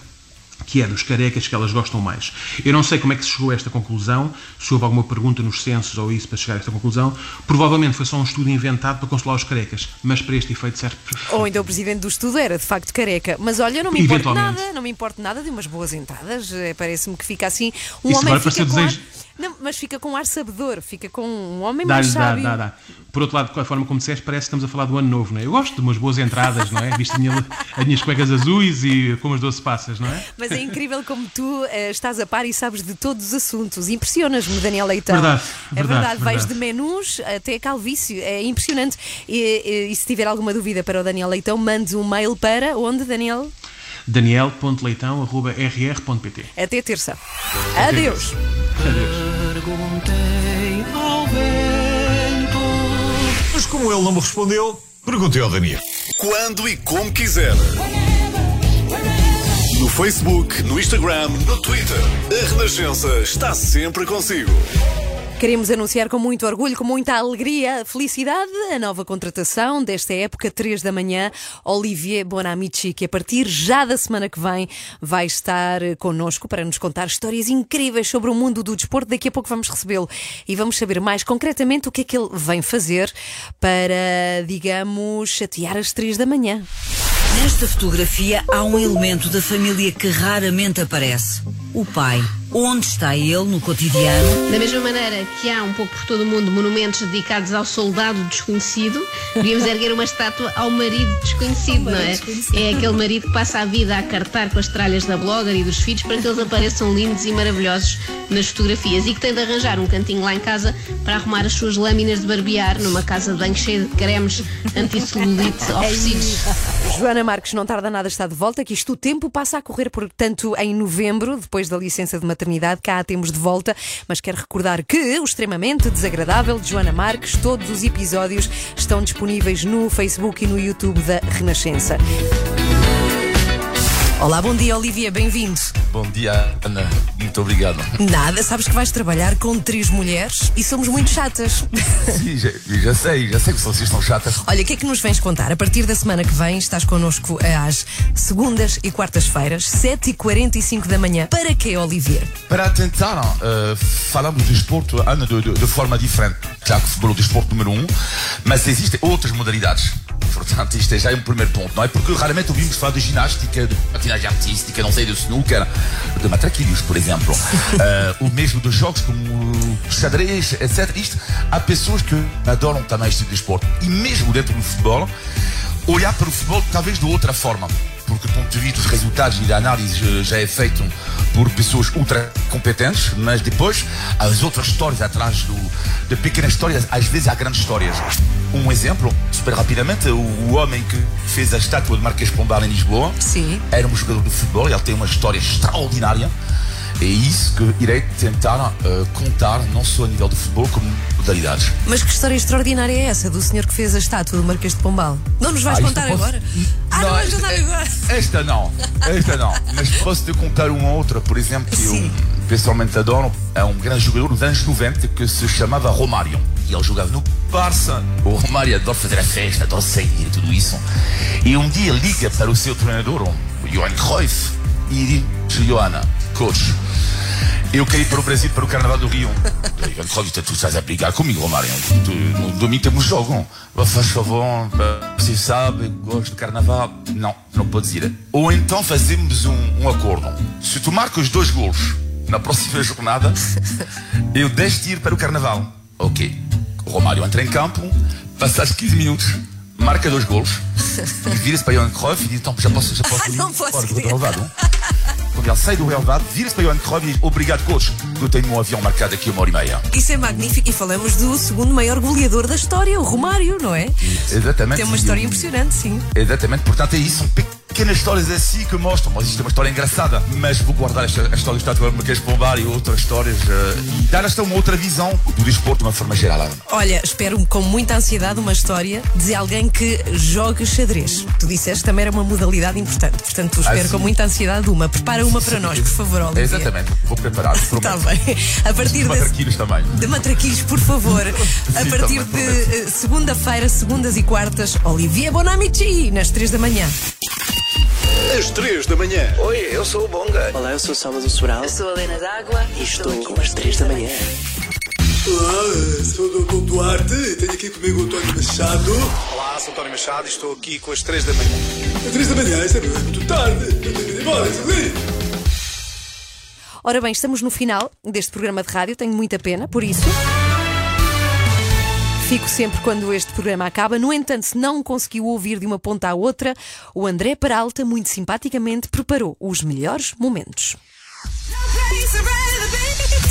que 0.65 0.81
é 0.81 0.87
dos 0.87 1.03
carecas 1.03 1.47
que 1.47 1.55
elas 1.55 1.71
gostam 1.71 1.99
mais. 1.99 2.31
Eu 2.63 2.73
não 2.73 2.83
sei 2.83 2.99
como 2.99 3.13
é 3.13 3.15
que 3.15 3.23
se 3.23 3.31
chegou 3.31 3.51
a 3.51 3.55
esta 3.55 3.69
conclusão, 3.69 4.33
se 4.59 4.73
houve 4.73 4.83
alguma 4.83 5.03
pergunta 5.03 5.41
nos 5.41 5.63
censos 5.63 5.97
ou 5.97 6.11
isso 6.11 6.27
para 6.27 6.37
chegar 6.37 6.55
a 6.55 6.57
esta 6.57 6.71
conclusão. 6.71 7.15
Provavelmente 7.47 7.95
foi 7.95 8.05
só 8.05 8.17
um 8.17 8.23
estudo 8.23 8.49
inventado 8.49 8.99
para 8.99 9.07
consolar 9.07 9.35
os 9.35 9.43
carecas, 9.43 9.89
mas 10.03 10.21
para 10.21 10.35
este 10.35 10.53
efeito 10.53 10.77
serve 10.77 10.97
Ou 11.31 11.47
então 11.47 11.61
o 11.61 11.65
presidente 11.65 12.01
do 12.01 12.07
estudo 12.07 12.37
era 12.37 12.57
de 12.57 12.65
facto 12.65 12.93
careca. 12.93 13.35
Mas 13.39 13.59
olha, 13.59 13.83
não 13.83 13.91
me 13.91 14.01
importa 14.01 14.29
Eventualmente. 14.29 14.59
nada, 14.59 14.73
não 14.73 14.81
me 14.81 14.89
importa 14.89 15.21
nada 15.21 15.41
de 15.41 15.49
umas 15.49 15.65
boas 15.65 15.93
entradas. 15.93 16.51
Eh, 16.51 16.73
Parece-me 16.73 17.17
que 17.17 17.25
fica 17.25 17.47
assim. 17.47 17.71
Um 18.03 18.11
Isso 18.11 18.19
homem 18.19 18.39
fica 18.39 18.65
com 18.65 18.77
ar... 18.77 18.93
Não, 19.39 19.55
mas 19.61 19.77
fica 19.77 19.97
com 19.97 20.11
um 20.11 20.17
ar 20.17 20.25
sabedor, 20.25 20.81
fica 20.81 21.07
com 21.09 21.21
um 21.25 21.61
homem 21.63 21.85
mais 21.87 22.13
Dá-lhe, 22.13 22.19
dá, 22.19 22.29
sábio. 22.29 22.43
dá, 22.43 22.55
dá. 22.57 22.73
Por 23.11 23.21
outro 23.23 23.37
lado, 23.37 23.51
com 23.53 23.59
a 23.59 23.65
forma 23.65 23.85
como 23.85 23.97
disseste, 23.97 24.23
parece 24.23 24.41
que 24.41 24.45
estamos 24.55 24.63
a 24.65 24.67
falar 24.67 24.85
do 24.85 24.97
ano 24.97 25.07
novo, 25.07 25.33
não 25.33 25.41
é? 25.41 25.45
Eu 25.45 25.51
gosto 25.51 25.73
de 25.75 25.81
umas 25.81 25.97
boas 25.97 26.17
entradas, 26.19 26.69
não 26.69 26.79
é? 26.83 26.95
Viste 26.97 27.15
a 27.15 27.17
minha- 27.17 27.45
as 27.75 27.85
minhas 27.85 28.01
cuecas 28.03 28.29
azuis 28.29 28.83
e 28.83 29.17
com 29.21 29.33
as 29.33 29.39
12 29.39 29.59
passas, 29.61 29.99
não 29.99 30.07
é? 30.07 30.23
Mas 30.37 30.51
é 30.51 30.61
incrível 30.61 31.01
como 31.03 31.25
tu 31.33 31.65
eh, 31.71 31.89
estás 31.89 32.19
a 32.19 32.25
par 32.27 32.45
e 32.45 32.53
sabes 32.53 32.83
de 32.83 32.93
todos 32.95 33.27
os 33.27 33.33
assuntos. 33.33 33.87
Impressionas-me, 33.89 34.59
Daniel 34.59 34.85
Leitão. 34.85 35.15
Verdade, 35.15 35.41
é 35.71 35.75
verdade, 35.75 35.99
verdade. 36.01 36.23
Vais 36.23 36.45
de 36.45 36.53
menus 36.55 37.19
até 37.35 37.57
calvície. 37.57 38.19
É 38.21 38.43
impressionante. 38.43 38.97
E, 39.27 39.63
e- 39.65 39.91
e 39.91 39.95
se 39.95 40.05
tiver 40.05 40.27
alguma 40.27 40.53
dúvida 40.53 40.83
para 40.83 40.99
o 41.01 41.03
Daniel 41.03 41.29
Leitão, 41.29 41.57
mande 41.57 41.95
um 41.95 42.03
mail 42.03 42.35
para 42.35 42.77
onde, 42.77 43.03
Daniel? 43.05 43.49
daniel.leitão.rr.pt 44.07 46.45
Até 46.57 46.81
terça. 46.81 47.17
Adeus. 47.87 48.33
Perguntei 48.81 49.18
como 53.79 53.93
ele 53.93 54.01
não 54.01 54.11
me 54.11 54.19
respondeu, 54.19 54.77
perguntei 55.05 55.41
ao 55.41 55.49
Daniel. 55.49 55.79
Quando 56.17 56.67
e 56.67 56.75
como 56.75 57.13
quiser. 57.13 57.53
No 59.79 59.87
Facebook, 59.87 60.63
no 60.63 60.77
Instagram, 60.77 61.29
no 61.47 61.61
Twitter. 61.61 61.97
A 62.29 62.49
Renascença 62.49 63.07
está 63.19 63.53
sempre 63.55 64.05
consigo. 64.05 64.51
Queremos 65.39 65.71
anunciar 65.71 66.09
com 66.09 66.19
muito 66.19 66.45
orgulho, 66.45 66.75
com 66.75 66.83
muita 66.83 67.15
alegria, 67.15 67.85
felicidade, 67.85 68.51
a 68.73 68.77
nova 68.77 69.05
contratação 69.05 69.81
desta 69.81 70.13
época, 70.13 70.51
3 70.51 70.81
da 70.81 70.91
manhã, 70.91 71.31
Olivier 71.63 72.25
Bonamici, 72.25 72.93
que 72.93 73.05
a 73.05 73.09
partir 73.09 73.47
já 73.47 73.85
da 73.85 73.97
semana 73.97 74.27
que 74.27 74.37
vem 74.37 74.67
vai 75.01 75.25
estar 75.25 75.79
connosco 75.97 76.45
para 76.45 76.65
nos 76.65 76.77
contar 76.77 77.07
histórias 77.07 77.47
incríveis 77.47 78.09
sobre 78.09 78.29
o 78.29 78.35
mundo 78.35 78.61
do 78.61 78.75
desporto. 78.75 79.11
Daqui 79.11 79.29
a 79.29 79.31
pouco 79.31 79.47
vamos 79.47 79.69
recebê-lo 79.69 80.09
e 80.45 80.57
vamos 80.57 80.77
saber 80.77 80.99
mais 80.99 81.23
concretamente 81.23 81.87
o 81.87 81.91
que 81.91 82.01
é 82.01 82.03
que 82.03 82.17
ele 82.17 82.29
vem 82.33 82.61
fazer 82.61 83.09
para, 83.61 84.45
digamos, 84.45 85.29
chatear 85.29 85.77
às 85.77 85.93
3 85.93 86.17
da 86.17 86.25
manhã. 86.25 86.61
Nesta 87.41 87.65
fotografia 87.67 88.43
há 88.51 88.63
um 88.63 88.77
elemento 88.77 89.29
da 89.29 89.41
família 89.41 89.91
que 89.93 90.09
raramente 90.09 90.81
aparece: 90.81 91.41
o 91.73 91.85
pai. 91.85 92.21
Onde 92.51 92.87
está 92.87 93.15
ele 93.15 93.43
no 93.43 93.61
cotidiano? 93.61 94.49
Da 94.51 94.57
mesma 94.57 94.79
maneira 94.79 95.23
que 95.39 95.51
há 95.51 95.61
um 95.61 95.71
pouco 95.73 95.95
por 95.95 96.05
todo 96.07 96.23
o 96.23 96.25
mundo 96.25 96.49
monumentos 96.49 96.99
dedicados 97.01 97.53
ao 97.53 97.63
soldado 97.63 98.23
desconhecido, 98.23 98.99
devíamos 99.35 99.67
erguer 99.67 99.93
uma 99.93 100.03
estátua 100.03 100.51
ao 100.55 100.71
marido 100.71 101.15
desconhecido, 101.21 101.91
não 101.91 101.97
é? 101.99 102.13
É 102.55 102.73
aquele 102.73 102.93
marido 102.93 103.27
que 103.27 103.33
passa 103.33 103.59
a 103.59 103.65
vida 103.65 103.95
a 103.95 104.01
cartar 104.01 104.49
com 104.49 104.57
as 104.57 104.67
tralhas 104.67 105.05
da 105.05 105.15
blogger 105.15 105.55
e 105.55 105.63
dos 105.63 105.77
filhos 105.77 106.01
para 106.01 106.17
que 106.17 106.27
eles 106.27 106.39
apareçam 106.39 106.91
lindos 106.91 107.23
e 107.23 107.31
maravilhosos 107.31 107.99
nas 108.31 108.47
fotografias 108.47 109.05
e 109.05 109.13
que 109.13 109.21
tem 109.21 109.31
de 109.31 109.41
arranjar 109.41 109.79
um 109.79 109.85
cantinho 109.85 110.21
lá 110.21 110.33
em 110.33 110.39
casa 110.39 110.75
para 111.03 111.17
arrumar 111.17 111.45
as 111.45 111.53
suas 111.53 111.77
lâminas 111.77 112.21
de 112.21 112.25
barbear 112.25 112.81
numa 112.81 113.03
casa 113.03 113.31
de 113.33 113.37
banho 113.37 113.55
cheia 113.55 113.81
de 113.81 113.89
cremes 113.89 114.41
anti-celulite 114.75 115.71
oferecidos. 115.71 116.39
Joana 116.99 117.23
Marques 117.23 117.53
não 117.53 117.65
tarda 117.65 117.89
nada, 117.89 118.09
está 118.09 118.27
de 118.27 118.35
volta, 118.35 118.65
que 118.65 118.73
isto 118.73 118.91
o 118.91 118.97
tempo 118.97 119.29
passa 119.29 119.57
a 119.57 119.61
correr, 119.61 119.89
portanto, 119.89 120.53
em 120.57 120.75
novembro, 120.75 121.37
depois 121.37 121.69
da 121.69 121.77
licença 121.77 122.19
de 122.19 122.25
maternidade, 122.25 122.81
cá 122.83 122.99
a 122.99 123.05
temos 123.05 123.31
de 123.31 123.39
volta, 123.39 123.73
mas 124.05 124.19
quero 124.19 124.35
recordar 124.35 124.83
que 124.83 125.17
o 125.17 125.23
extremamente 125.23 125.89
desagradável 125.89 126.59
de 126.59 126.67
Joana 126.67 126.91
Marques, 126.91 127.37
todos 127.37 127.69
os 127.69 127.85
episódios 127.85 128.49
estão 128.75 129.01
disponíveis 129.01 129.63
no 129.63 129.89
Facebook 129.89 130.43
e 130.43 130.47
no 130.47 130.59
YouTube 130.59 130.99
da 131.03 131.19
Renascença. 131.19 131.97
Olá, 134.19 134.41
bom 134.41 134.53
dia, 134.53 134.77
Olivia, 134.77 135.09
bem-vindo. 135.09 135.61
Bom 135.93 136.03
dia, 136.11 136.53
Ana. 136.65 136.85
Muito 137.17 137.39
obrigado. 137.39 137.77
Nada, 138.11 138.43
sabes 138.43 138.67
que 138.67 138.73
vais 138.73 138.91
trabalhar 138.91 139.37
com 139.37 139.57
três 139.57 139.89
mulheres 139.89 140.51
e 140.57 140.63
somos 140.63 140.89
muito 140.89 141.09
chatas. 141.09 141.63
Sim, 142.17 142.37
já, 142.37 142.49
já 142.67 142.93
sei, 142.93 143.29
já 143.29 143.39
sei 143.39 143.53
que 143.53 143.61
vocês 143.61 143.83
estão 143.83 144.01
chatas. 144.01 144.41
Olha, 144.45 144.61
o 144.61 144.65
que 144.65 144.73
é 144.73 144.75
que 144.75 144.85
nos 144.85 144.99
vens 144.99 145.21
contar? 145.21 145.53
A 145.53 145.55
partir 145.55 145.85
da 145.85 145.95
semana 145.95 146.25
que 146.25 146.33
vem 146.33 146.57
estás 146.57 146.83
connosco 146.83 147.39
às 147.65 147.85
segundas 148.13 148.77
e 148.83 148.91
quartas-feiras, 148.91 149.63
7h45 149.63 150.87
da 150.87 150.99
manhã. 150.99 151.25
Para 151.27 151.55
quê, 151.55 151.77
Olivier? 151.77 152.27
Para 152.49 152.69
tentar 152.71 153.21
uh, 153.21 153.75
falar 153.77 154.31
do 154.31 154.43
desporto 154.43 155.01
Ana, 155.09 155.25
de, 155.25 155.41
de, 155.41 155.53
de 155.53 155.67
forma 155.67 155.97
diferente. 155.97 156.35
Claro 156.65 156.81
que 156.81 156.87
o 156.87 156.89
futebol 156.89 157.09
é 157.11 157.13
o 157.13 157.15
desporto 157.15 157.55
número 157.55 157.71
um, 157.71 157.87
mas 158.43 158.67
existem 158.67 158.99
outras 159.01 159.31
modalidades. 159.31 159.93
Portanto, 160.33 160.75
isto 160.75 160.93
é 160.95 160.99
já 160.99 161.11
um 161.11 161.21
primeiro 161.21 161.51
ponto, 161.51 161.71
não 161.75 161.83
é? 161.83 161.87
Porque 161.87 162.13
raramente 162.13 162.49
ouvimos 162.49 162.75
falar 162.75 162.93
de 162.93 162.99
ginástica, 162.99 163.67
de 163.67 163.75
patinagem 163.91 164.27
artística, 164.27 164.81
não 164.81 164.91
sei, 164.91 165.05
de 165.05 165.13
snooker, 165.13 165.65
de 166.21 166.27
matraquilhos, 166.27 166.81
por 166.81 166.97
exemplo. 166.97 167.33
uh, 167.33 168.23
o 168.25 168.29
mesmo 168.29 168.61
de 168.61 168.71
jogos 168.71 169.01
como 169.01 169.77
xadrez, 169.89 170.53
etc. 170.53 170.95
Isto, 170.95 171.17
há 171.51 171.59
pessoas 171.59 172.01
que 172.01 172.15
adoram 172.45 172.83
também 172.83 173.09
este 173.09 173.19
tipo 173.19 173.31
de 173.31 173.37
desporto. 173.37 173.67
E 173.81 173.87
mesmo 173.87 174.31
dentro 174.31 174.53
do 174.53 174.61
futebol, 174.61 175.09
olhar 175.87 176.13
para 176.13 176.27
o 176.27 176.31
futebol 176.31 176.63
talvez 176.71 176.99
de 176.99 177.05
outra 177.05 177.33
forma. 177.33 177.67
Porque 178.05 178.27
do 178.27 178.33
ponto 178.33 178.49
de 178.49 178.59
vista 178.59 178.81
dos 178.81 178.89
resultados 178.89 179.37
e 179.39 179.43
da 179.43 179.57
análise 179.57 180.23
já 180.23 180.39
é 180.39 180.47
feito 180.47 180.83
por 181.33 181.49
pessoas 181.51 181.91
ultra 181.95 182.31
competentes, 182.49 183.11
mas 183.17 183.39
depois 183.41 183.85
as 184.17 184.41
outras 184.41 184.67
histórias 184.67 185.01
atrás 185.01 185.43
do, 185.43 185.55
de 186.07 186.15
pequenas 186.15 186.53
histórias, 186.53 186.87
às 186.89 187.05
vezes 187.05 187.27
há 187.27 187.35
grandes 187.35 187.61
histórias. 187.61 187.95
Um 188.53 188.71
exemplo, 188.71 189.13
super 189.31 189.53
rapidamente, 189.53 190.09
o, 190.09 190.53
homem 190.53 190.81
que 190.83 190.97
fez 191.27 191.53
a 191.53 191.57
estátua 191.57 191.95
de 191.97 192.03
Marquês 192.03 192.29
de 192.31 192.35
Pombal 192.35 192.63
em 192.65 192.67
Lisboa 192.69 193.11
Sim. 193.19 193.61
era 193.71 193.87
um 193.87 193.95
jogador 193.95 194.23
de 194.23 194.29
futebol, 194.31 194.67
ele 194.67 194.79
tem 194.79 194.95
uma 194.95 195.05
história 195.05 195.37
extraordinária. 195.37 196.29
É 197.01 197.05
isso 197.05 197.53
que 197.55 197.75
irei 197.81 198.01
tentar 198.19 198.57
uh, 198.57 199.05
contar, 199.13 199.59
não 199.71 199.85
só 199.85 200.03
a 200.03 200.07
nível 200.07 200.27
do 200.27 200.35
futebol, 200.35 200.67
como 200.67 200.91
modalidades. 201.15 201.71
Mas 201.87 202.03
que 202.03 202.09
história 202.11 202.35
extraordinária 202.35 202.91
é 202.91 203.03
essa 203.05 203.29
do 203.29 203.41
senhor 203.41 203.65
que 203.65 203.73
fez 203.73 203.95
a 203.95 203.99
estátua 203.99 204.37
do 204.37 204.43
Marquês 204.43 204.73
de 204.75 204.81
Pombal? 204.81 205.17
Não 205.39 205.53
nos 205.53 205.63
vais 205.63 205.77
Ah, 205.77 205.81
contar 205.81 206.09
posso- 206.09 206.23
agora? 206.23 206.43
Ah, 206.91 206.97
não, 206.97 207.03
Não, 207.03 207.09
vais 207.11 207.33
contar 207.33 207.53
agora? 207.55 207.87
Esta 208.09 208.43
não, 208.43 208.73
esta 209.07 209.37
não. 209.37 209.53
Mas 209.75 209.89
posso 209.91 210.25
te 210.25 210.33
contar 210.33 210.69
uma 210.71 210.89
outra, 210.89 211.21
por 211.21 211.37
exemplo, 211.37 211.73
que 211.73 211.85
eu 211.85 212.11
pessoalmente 212.49 212.97
adoro. 212.97 213.31
É 213.53 213.63
um 213.63 213.75
grande 213.75 214.03
jogador 214.03 214.29
dos 214.29 214.41
anos 214.41 214.65
90 214.65 215.07
que 215.09 215.27
se 215.27 215.47
chamava 215.47 215.91
Romário. 215.91 216.41
E 216.67 216.73
ele 216.73 216.83
jogava 216.83 217.09
no 217.11 217.23
Barça. 217.51 218.03
O 218.25 218.31
Romário 218.31 218.75
adora 218.75 218.95
fazer 218.95 219.19
a 219.19 219.23
festa, 219.23 219.63
adora 219.65 219.81
sair 219.81 220.09
e 220.19 220.29
tudo 220.31 220.51
isso. 220.51 220.77
E 221.45 221.55
um 221.55 221.69
dia 221.69 221.93
liga 221.93 222.29
para 222.31 222.49
o 222.49 222.55
seu 222.55 222.75
treinador, 222.75 223.21
o 223.21 223.67
Johan 223.67 223.91
Cruyff, 223.91 224.51
e 224.89 225.23
diz: 225.47 225.65
Joana, 225.65 226.01
coach, 226.33 226.73
eu 227.71 227.83
ir 227.83 228.05
para 228.05 228.19
o 228.19 228.23
Brasil 228.23 228.49
para 228.49 228.65
o 228.65 228.67
Carnaval 228.67 228.97
do 228.97 229.07
Rio. 229.07 229.29
Johan 229.95 230.07
Cruyff, 230.07 230.41
tu 230.41 230.53
estás 230.53 230.75
a 230.75 230.81
brigar 230.81 231.13
comigo, 231.13 231.41
Romário. 231.41 231.69
No 232.39 232.51
domingo 232.53 232.83
temos 232.83 233.05
jogo. 233.05 233.47
Faz 233.75 234.07
favor, 234.07 234.69
você 235.17 235.37
sabe, 235.37 235.87
gosto 236.03 236.31
de 236.31 236.35
Carnaval. 236.35 236.91
Não, 237.15 237.33
não 237.53 237.65
podes 237.67 237.93
ir. 237.93 238.11
Ou 238.31 238.51
então 238.51 238.83
fazemos 238.83 239.45
um, 239.45 239.81
um 239.81 239.89
acordo. 239.89 240.27
Se 240.61 240.79
tu 240.79 240.91
marcas 240.91 241.29
dois 241.29 241.49
gols 241.51 242.08
na 242.29 242.39
próxima 242.39 242.81
jornada, 242.83 243.33
eu 244.33 244.49
deixo 244.49 244.81
de 244.83 244.91
ir 244.93 244.99
para 244.99 245.13
o 245.13 245.17
Carnaval. 245.17 245.73
Ok. 245.97 246.35
O 246.85 246.91
Romário 246.91 247.23
entra 247.25 247.43
em 247.43 247.47
campo, 247.47 247.81
passados 248.37 248.73
15 248.73 248.95
minutos, 248.95 249.35
marca 249.77 250.09
dois 250.09 250.23
gols, 250.23 250.49
e 251.31 251.35
vira-se 251.37 251.63
para 251.63 251.73
Johan 251.73 251.89
Cruyff 251.89 252.23
e 252.23 252.27
diz: 252.27 252.39
então 252.39 252.55
já 252.57 252.69
posso, 252.69 252.95
já 252.95 253.03
posso 253.03 253.29
ir 253.31 253.35
Não 253.35 253.51
posso 253.53 253.83
estou 253.83 253.97
relevado. 253.97 254.51
quando 255.35 255.47
ele 255.47 255.55
sai 255.57 255.75
do 255.77 255.85
relevado, 255.85 256.23
vira-se 256.33 256.55
para 256.55 256.65
o 256.65 256.69
Anne 256.69 256.79
e 257.03 257.11
diz 257.13 257.17
obrigado, 257.21 257.63
coach, 257.65 257.91
eu 258.21 258.29
tenho 258.29 258.47
um 258.51 258.59
avião 258.59 258.81
marcado 258.81 259.13
aqui 259.13 259.29
uma 259.29 259.41
hora 259.41 259.49
e 259.49 259.53
meia. 259.53 259.81
Isso 259.93 260.11
é 260.11 260.17
magnífico 260.17 260.69
e 260.69 260.73
falamos 260.73 261.15
do 261.15 261.37
segundo 261.37 261.73
maior 261.73 261.99
goleador 261.99 262.47
da 262.47 262.55
história, 262.55 262.99
o 262.99 263.03
Romário, 263.03 263.57
não 263.61 263.75
é? 263.75 263.87
Exatamente. 264.31 264.77
Tem 264.77 264.85
uma 264.85 264.95
história 264.97 265.21
impressionante, 265.21 265.73
sim. 265.73 266.01
Exatamente, 266.15 266.63
portanto 266.63 266.93
é 266.95 266.97
isso, 266.97 267.23
um 267.23 267.27
pequenas 267.69 267.97
histórias 267.97 268.29
assim 268.29 268.65
que 268.65 268.75
mostram, 268.75 269.13
mas 269.15 269.27
isto 269.27 269.39
é 269.39 269.43
uma 269.43 269.49
história 269.49 269.69
engraçada, 269.69 270.21
mas 270.35 270.59
vou 270.59 270.73
guardar 270.73 271.05
esta, 271.05 271.21
a 271.21 271.35
história 271.35 271.57
do 271.57 271.61
Estátua 271.61 271.91
Marquês 271.91 272.17
de 272.17 272.23
Pombar 272.25 272.59
e 272.59 272.65
outras 272.65 272.99
histórias 272.99 273.37
uh, 273.43 274.01
e 274.01 274.07
dar 274.07 274.25
esta 274.25 274.43
uma 274.43 274.55
outra 274.55 274.75
visão 274.75 275.17
do 275.37 275.43
desporto 275.43 275.77
de 275.77 275.83
uma 275.83 275.91
forma 275.93 276.15
geral. 276.15 276.49
Olha, 276.71 276.99
espero 277.03 277.39
com 277.45 277.61
muita 277.61 277.95
ansiedade 277.95 278.39
uma 278.39 278.51
história 278.51 279.01
de 279.15 279.35
alguém 279.35 279.69
que 279.69 280.03
joga 280.13 280.65
xadrez. 280.65 281.25
Tu 281.39 281.47
disseste 281.47 281.83
também 281.83 282.03
era 282.03 282.11
uma 282.11 282.23
modalidade 282.23 282.79
importante, 282.79 283.23
portanto 283.23 283.59
espero 283.59 283.79
assim. 283.79 283.89
com 283.89 283.99
muita 283.99 284.23
ansiedade 284.23 284.69
uma. 284.69 284.89
Prepara 284.89 285.25
uma 285.25 285.39
para 285.39 285.59
nós, 285.59 285.79
por 285.79 285.89
favor, 285.89 286.21
Olivia. 286.23 286.43
Exatamente, 286.43 286.91
vou 287.05 287.15
preparar. 287.15 287.55
Está 287.61 287.95
bem. 287.97 288.19
A 288.65 288.73
partir 288.73 288.99
de 288.99 289.05
matraquilhos 289.05 289.55
também. 289.55 289.83
De 289.95 290.07
matraquilhos, 290.07 290.61
por 290.63 290.79
favor. 290.79 291.21
A 291.75 291.85
partir 291.85 292.23
de 292.23 292.39
eh, 292.39 292.87
segunda-feira, 292.89 293.69
segundas 293.69 294.17
e 294.17 294.23
quartas, 294.23 294.75
Olivia 294.83 295.31
Bonamici, 295.31 296.09
nas 296.11 296.31
três 296.31 296.49
da 296.49 296.57
manhã 296.57 296.89
às 298.37 298.49
3 298.51 298.85
da 298.85 298.95
manhã. 298.95 299.33
Oi, 299.39 299.69
eu 299.71 299.85
sou 299.85 300.05
o 300.05 300.07
Bonga. 300.07 300.51
Olá, 300.53 300.71
eu 300.71 300.79
sou 300.79 300.91
o 300.91 300.95
Salvador 300.95 301.29
Sobral. 301.29 301.63
Eu 301.63 301.69
sou 301.69 301.89
a 301.89 301.91
Helena 301.93 302.19
D'Água 302.19 302.65
e 302.77 302.83
estou, 302.83 303.11
estou 303.13 303.35
com 303.35 303.41
as 303.41 303.53
3 303.53 303.77
da 303.77 303.85
manhã. 303.85 304.09
Olá, 305.27 306.03
sou 306.03 306.25
o 306.25 306.45
Dr. 306.45 306.65
Duarte 306.65 307.13
e 307.13 307.35
tenho 307.35 307.51
aqui 307.53 307.69
comigo 307.69 308.01
o 308.01 308.03
António 308.05 308.35
Machado. 308.35 308.91
Olá, 309.33 309.59
sou 309.59 309.69
o 309.69 309.71
António 309.71 309.91
Machado 309.91 310.25
e 310.27 310.29
estou 310.29 310.53
aqui 310.53 310.79
com 310.79 310.91
as 310.91 311.01
3 311.03 311.23
da 311.23 311.33
manhã. 311.33 311.57
Às 312.05 312.13
3 312.13 312.27
da 312.27 312.35
manhã? 312.35 312.65
Isso 312.65 312.77
é 312.77 312.81
muito 312.81 313.27
tarde. 313.27 313.65
Eu 313.65 313.93
tenho 313.93 314.05
que 314.05 314.11
ir 314.11 314.21
embora, 314.21 314.49
Ora 316.83 317.01
bem, 317.01 317.11
estamos 317.11 317.41
no 317.41 317.49
final 317.49 317.91
deste 318.03 318.31
programa 318.31 318.63
de 318.63 318.71
rádio, 318.71 318.95
tenho 318.95 319.13
muita 319.13 319.37
pena 319.37 319.67
por 319.67 319.83
isso. 319.83 320.03
Fico 322.29 322.47
sempre 322.47 322.79
quando 322.81 323.11
este 323.11 323.33
programa 323.33 323.65
acaba. 323.65 323.97
No 323.97 324.13
entanto, 324.13 324.43
se 324.43 324.55
não 324.55 324.83
conseguiu 324.83 325.25
ouvir 325.25 325.57
de 325.57 325.65
uma 325.65 325.79
ponta 325.79 326.09
à 326.09 326.13
outra, 326.13 326.53
o 326.93 327.07
André 327.07 327.35
Peralta, 327.35 327.83
muito 327.83 328.07
simpaticamente, 328.07 328.87
preparou 328.87 329.35
os 329.39 329.63
melhores 329.63 330.13
momentos. 330.19 330.77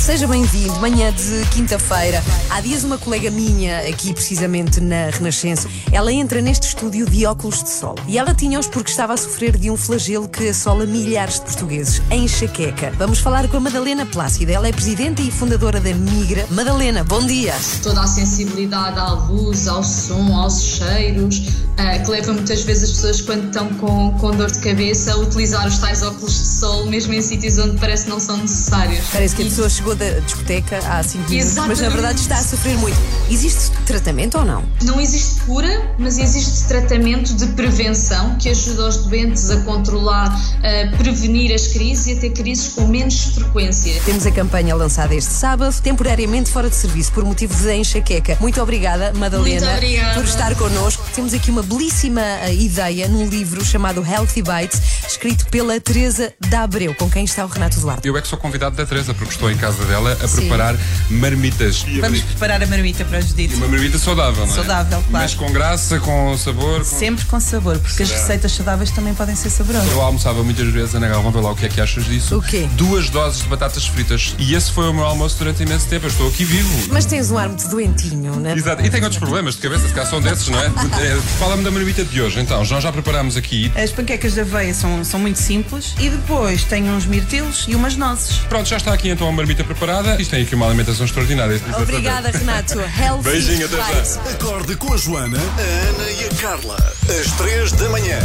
Seja 0.09 0.25
bem-vindo, 0.25 0.73
manhã 0.79 1.13
de 1.13 1.47
quinta-feira. 1.51 2.23
Há 2.49 2.59
dias 2.61 2.83
uma 2.83 2.97
colega 2.97 3.29
minha, 3.29 3.81
aqui 3.87 4.11
precisamente 4.11 4.81
na 4.81 5.11
Renascença, 5.11 5.69
ela 5.91 6.11
entra 6.11 6.41
neste 6.41 6.67
estúdio 6.69 7.07
de 7.07 7.27
óculos 7.27 7.61
de 7.61 7.69
sol. 7.69 7.93
E 8.07 8.17
ela 8.17 8.33
tinha-os 8.33 8.65
porque 8.65 8.89
estava 8.89 9.13
a 9.13 9.17
sofrer 9.17 9.55
de 9.55 9.69
um 9.69 9.77
flagelo 9.77 10.27
que 10.27 10.49
assola 10.49 10.87
milhares 10.87 11.35
de 11.35 11.41
portugueses, 11.41 12.01
a 12.09 12.15
enxaqueca. 12.15 12.91
Vamos 12.97 13.19
falar 13.19 13.47
com 13.49 13.57
a 13.57 13.59
Madalena 13.59 14.03
Plácida. 14.03 14.51
Ela 14.51 14.69
é 14.69 14.71
presidenta 14.71 15.21
e 15.21 15.29
fundadora 15.29 15.79
da 15.79 15.93
Migra. 15.93 16.43
Madalena, 16.49 17.03
bom 17.03 17.23
dia. 17.27 17.53
Toda 17.83 18.01
a 18.01 18.07
sensibilidade 18.07 18.97
à 18.97 19.11
luz, 19.11 19.67
ao 19.67 19.83
som, 19.83 20.35
aos 20.35 20.59
cheiros, 20.59 21.37
uh, 21.37 22.03
que 22.03 22.09
leva 22.09 22.33
muitas 22.33 22.63
vezes 22.63 22.85
as 22.85 22.95
pessoas, 22.95 23.21
quando 23.21 23.45
estão 23.45 23.69
com, 23.75 24.17
com 24.17 24.31
dor 24.31 24.49
de 24.49 24.57
cabeça, 24.57 25.13
a 25.13 25.17
utilizar 25.17 25.67
os 25.67 25.77
tais 25.77 26.01
óculos 26.01 26.33
de 26.33 26.47
sol, 26.47 26.87
mesmo 26.87 27.13
em 27.13 27.21
sítios 27.21 27.59
onde 27.59 27.77
parece 27.77 28.05
que 28.05 28.09
não 28.09 28.19
são 28.19 28.37
necessários. 28.37 29.05
Parece 29.11 29.35
que 29.35 29.43
a 29.43 29.45
pessoa 29.45 29.69
chegou 29.69 29.98
da 29.99 30.19
discoteca 30.21 30.79
há 30.87 31.03
5 31.03 31.29
minutos, 31.29 31.55
mas 31.55 31.81
na 31.81 31.89
verdade 31.89 32.19
está 32.21 32.35
a 32.37 32.43
sofrer 32.43 32.77
muito. 32.77 32.97
Existe 33.29 33.71
tratamento 33.85 34.37
ou 34.37 34.45
não? 34.45 34.63
Não 34.83 34.99
existe 34.99 35.41
cura, 35.41 35.93
mas 35.99 36.17
existe 36.17 36.67
tratamento 36.67 37.33
de 37.35 37.47
prevenção 37.47 38.37
que 38.37 38.49
ajuda 38.49 38.87
os 38.87 38.97
doentes 38.97 39.49
a 39.51 39.57
controlar, 39.61 40.33
a 40.63 40.97
prevenir 40.97 41.53
as 41.53 41.67
crises 41.67 42.07
e 42.07 42.13
a 42.13 42.15
ter 42.21 42.29
crises 42.31 42.73
com 42.73 42.87
menos 42.87 43.35
frequência. 43.35 44.01
Temos 44.05 44.25
a 44.25 44.31
campanha 44.31 44.73
lançada 44.73 45.13
este 45.13 45.31
sábado, 45.31 45.75
temporariamente 45.81 46.49
fora 46.49 46.69
de 46.69 46.75
serviço 46.75 47.11
por 47.11 47.25
motivo 47.25 47.53
de 47.53 47.73
enxaqueca. 47.75 48.37
Muito 48.39 48.61
obrigada, 48.61 49.11
Madalena, 49.13 49.65
Muito 49.65 49.77
obrigada. 49.77 50.13
por 50.13 50.23
estar 50.23 50.55
connosco. 50.55 51.03
Temos 51.13 51.33
aqui 51.33 51.51
uma 51.51 51.61
belíssima 51.61 52.21
eh, 52.21 52.53
ideia 52.53 53.07
num 53.09 53.27
livro 53.27 53.63
chamado 53.65 54.05
Healthy 54.05 54.41
Bites, 54.41 54.81
escrito 55.07 55.45
pela 55.47 55.79
Teresa 55.79 56.33
Dabreu, 56.39 56.95
com 56.95 57.09
quem 57.09 57.25
está 57.25 57.43
o 57.45 57.49
Renato 57.49 57.79
Duarte. 57.81 58.07
Eu 58.07 58.15
é 58.15 58.21
que 58.21 58.27
sou 58.27 58.37
convidado 58.37 58.75
da 58.77 58.85
Teresa, 58.85 59.13
porque 59.13 59.33
estou 59.33 59.51
em 59.51 59.57
casa 59.57 59.88
dela 59.89 60.17
a 60.21 60.27
Sim. 60.27 60.37
preparar 60.37 60.77
marmitas. 61.09 61.83
Vamos 61.99 62.21
preparar 62.21 62.63
a 62.63 62.67
marmita 62.67 63.03
para 63.03 63.19
os 63.19 63.33
ditos. 63.33 63.57
Uma 63.57 63.67
marmita 63.67 63.97
saudável, 63.97 64.45
não 64.45 64.53
é? 64.53 64.55
Saudável, 64.55 65.03
claro. 65.09 65.11
Mas 65.11 65.33
com 65.33 65.51
graça, 65.51 65.99
com 65.99 66.37
sabor. 66.37 66.79
Com... 66.79 66.83
Sempre 66.85 67.25
com 67.25 67.39
sabor, 67.39 67.79
porque 67.79 68.05
Será? 68.05 68.15
as 68.15 68.21
receitas 68.21 68.51
saudáveis 68.53 68.91
também 68.91 69.13
podem 69.13 69.35
ser 69.35 69.49
saborosas. 69.49 69.91
Eu 69.91 70.01
almoçava 70.01 70.43
muitas 70.43 70.67
vezes, 70.67 70.95
Ana 70.95 71.09
Galvão, 71.09 71.31
vê 71.31 71.41
lá 71.41 71.51
o 71.51 71.55
que 71.55 71.65
é 71.65 71.69
que 71.69 71.81
achas 71.81 72.05
disso. 72.05 72.37
O 72.37 72.41
quê? 72.41 72.69
Duas 72.73 73.09
doses 73.09 73.41
de 73.41 73.47
batatas 73.47 73.87
fritas. 73.87 74.35
E 74.37 74.53
esse 74.53 74.71
foi 74.71 74.87
o 74.87 74.93
meu 74.93 75.03
almoço 75.03 75.37
durante 75.37 75.63
imenso 75.63 75.87
tempo. 75.87 76.05
Eu 76.05 76.09
estou 76.09 76.27
aqui 76.29 76.45
vivo. 76.45 76.69
Mas 76.91 77.05
tens 77.05 77.31
um 77.31 77.37
ar 77.37 77.47
muito 77.47 77.67
doentinho, 77.67 78.35
não 78.35 78.49
é? 78.49 78.53
Exato. 78.53 78.85
E 78.85 78.89
tenho 78.89 79.03
outros 79.03 79.19
problemas 79.19 79.55
de 79.55 79.61
cabeça, 79.61 79.87
se 79.87 79.93
cá 79.93 80.05
são 80.05 80.21
desses, 80.21 80.47
não 80.47 80.59
é? 80.59 80.67
é 80.67 81.19
Fala-me 81.39 81.63
da 81.63 81.71
marmita 81.71 82.05
de 82.05 82.21
hoje, 82.21 82.39
então. 82.39 82.63
Nós 82.63 82.83
já 82.83 82.91
preparámos 82.91 83.35
aqui. 83.35 83.71
As 83.75 83.91
panquecas 83.91 84.33
de 84.33 84.41
aveia 84.41 84.73
são, 84.73 85.03
são 85.03 85.19
muito 85.19 85.39
simples 85.39 85.95
e 85.99 86.09
depois 86.09 86.63
tenho 86.63 86.93
uns 86.93 87.05
mirtilos 87.05 87.65
e 87.67 87.75
umas 87.75 87.95
nozes. 87.95 88.37
Pronto, 88.49 88.67
já 88.67 88.77
está 88.77 88.93
aqui 88.93 89.09
então 89.09 89.27
a 89.27 89.31
marmita 89.31 89.63
preparada. 89.69 90.19
Isto 90.19 90.31
tem 90.31 90.43
aqui 90.43 90.55
uma 90.55 90.65
alimentação 90.65 91.05
extraordinária. 91.05 91.61
Obrigada, 91.81 92.31
Renato. 92.31 92.79
Healthy 92.99 93.23
Beijinho, 93.23 93.65
até 93.65 93.77
já. 93.77 94.21
Acorde 94.31 94.75
com 94.75 94.93
a 94.93 94.97
Joana, 94.97 95.37
a 95.37 95.89
Ana 95.89 96.11
e 96.11 96.25
a 96.25 96.41
Carla. 96.41 96.75
Às 96.75 97.31
três 97.37 97.71
da 97.73 97.87
manhã. 97.89 98.19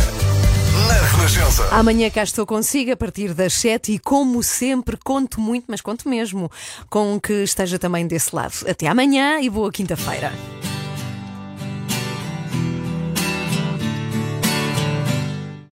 Na 0.89 0.95
Renascença. 0.95 1.69
Amanhã 1.71 2.11
cá 2.11 2.23
estou 2.23 2.45
consigo 2.45 2.93
a 2.93 2.97
partir 2.97 3.33
das 3.33 3.53
7 3.55 3.93
e, 3.93 3.99
como 3.99 4.43
sempre, 4.43 4.97
conto 4.97 5.41
muito, 5.41 5.67
mas 5.69 5.81
conto 5.81 6.09
mesmo, 6.09 6.51
com 6.91 7.21
que 7.21 7.45
esteja 7.45 7.79
também 7.79 8.07
desse 8.07 8.35
lado. 8.35 8.55
Até 8.69 8.87
amanhã 8.89 9.41
e 9.41 9.49
boa 9.49 9.71
quinta-feira. 9.71 10.33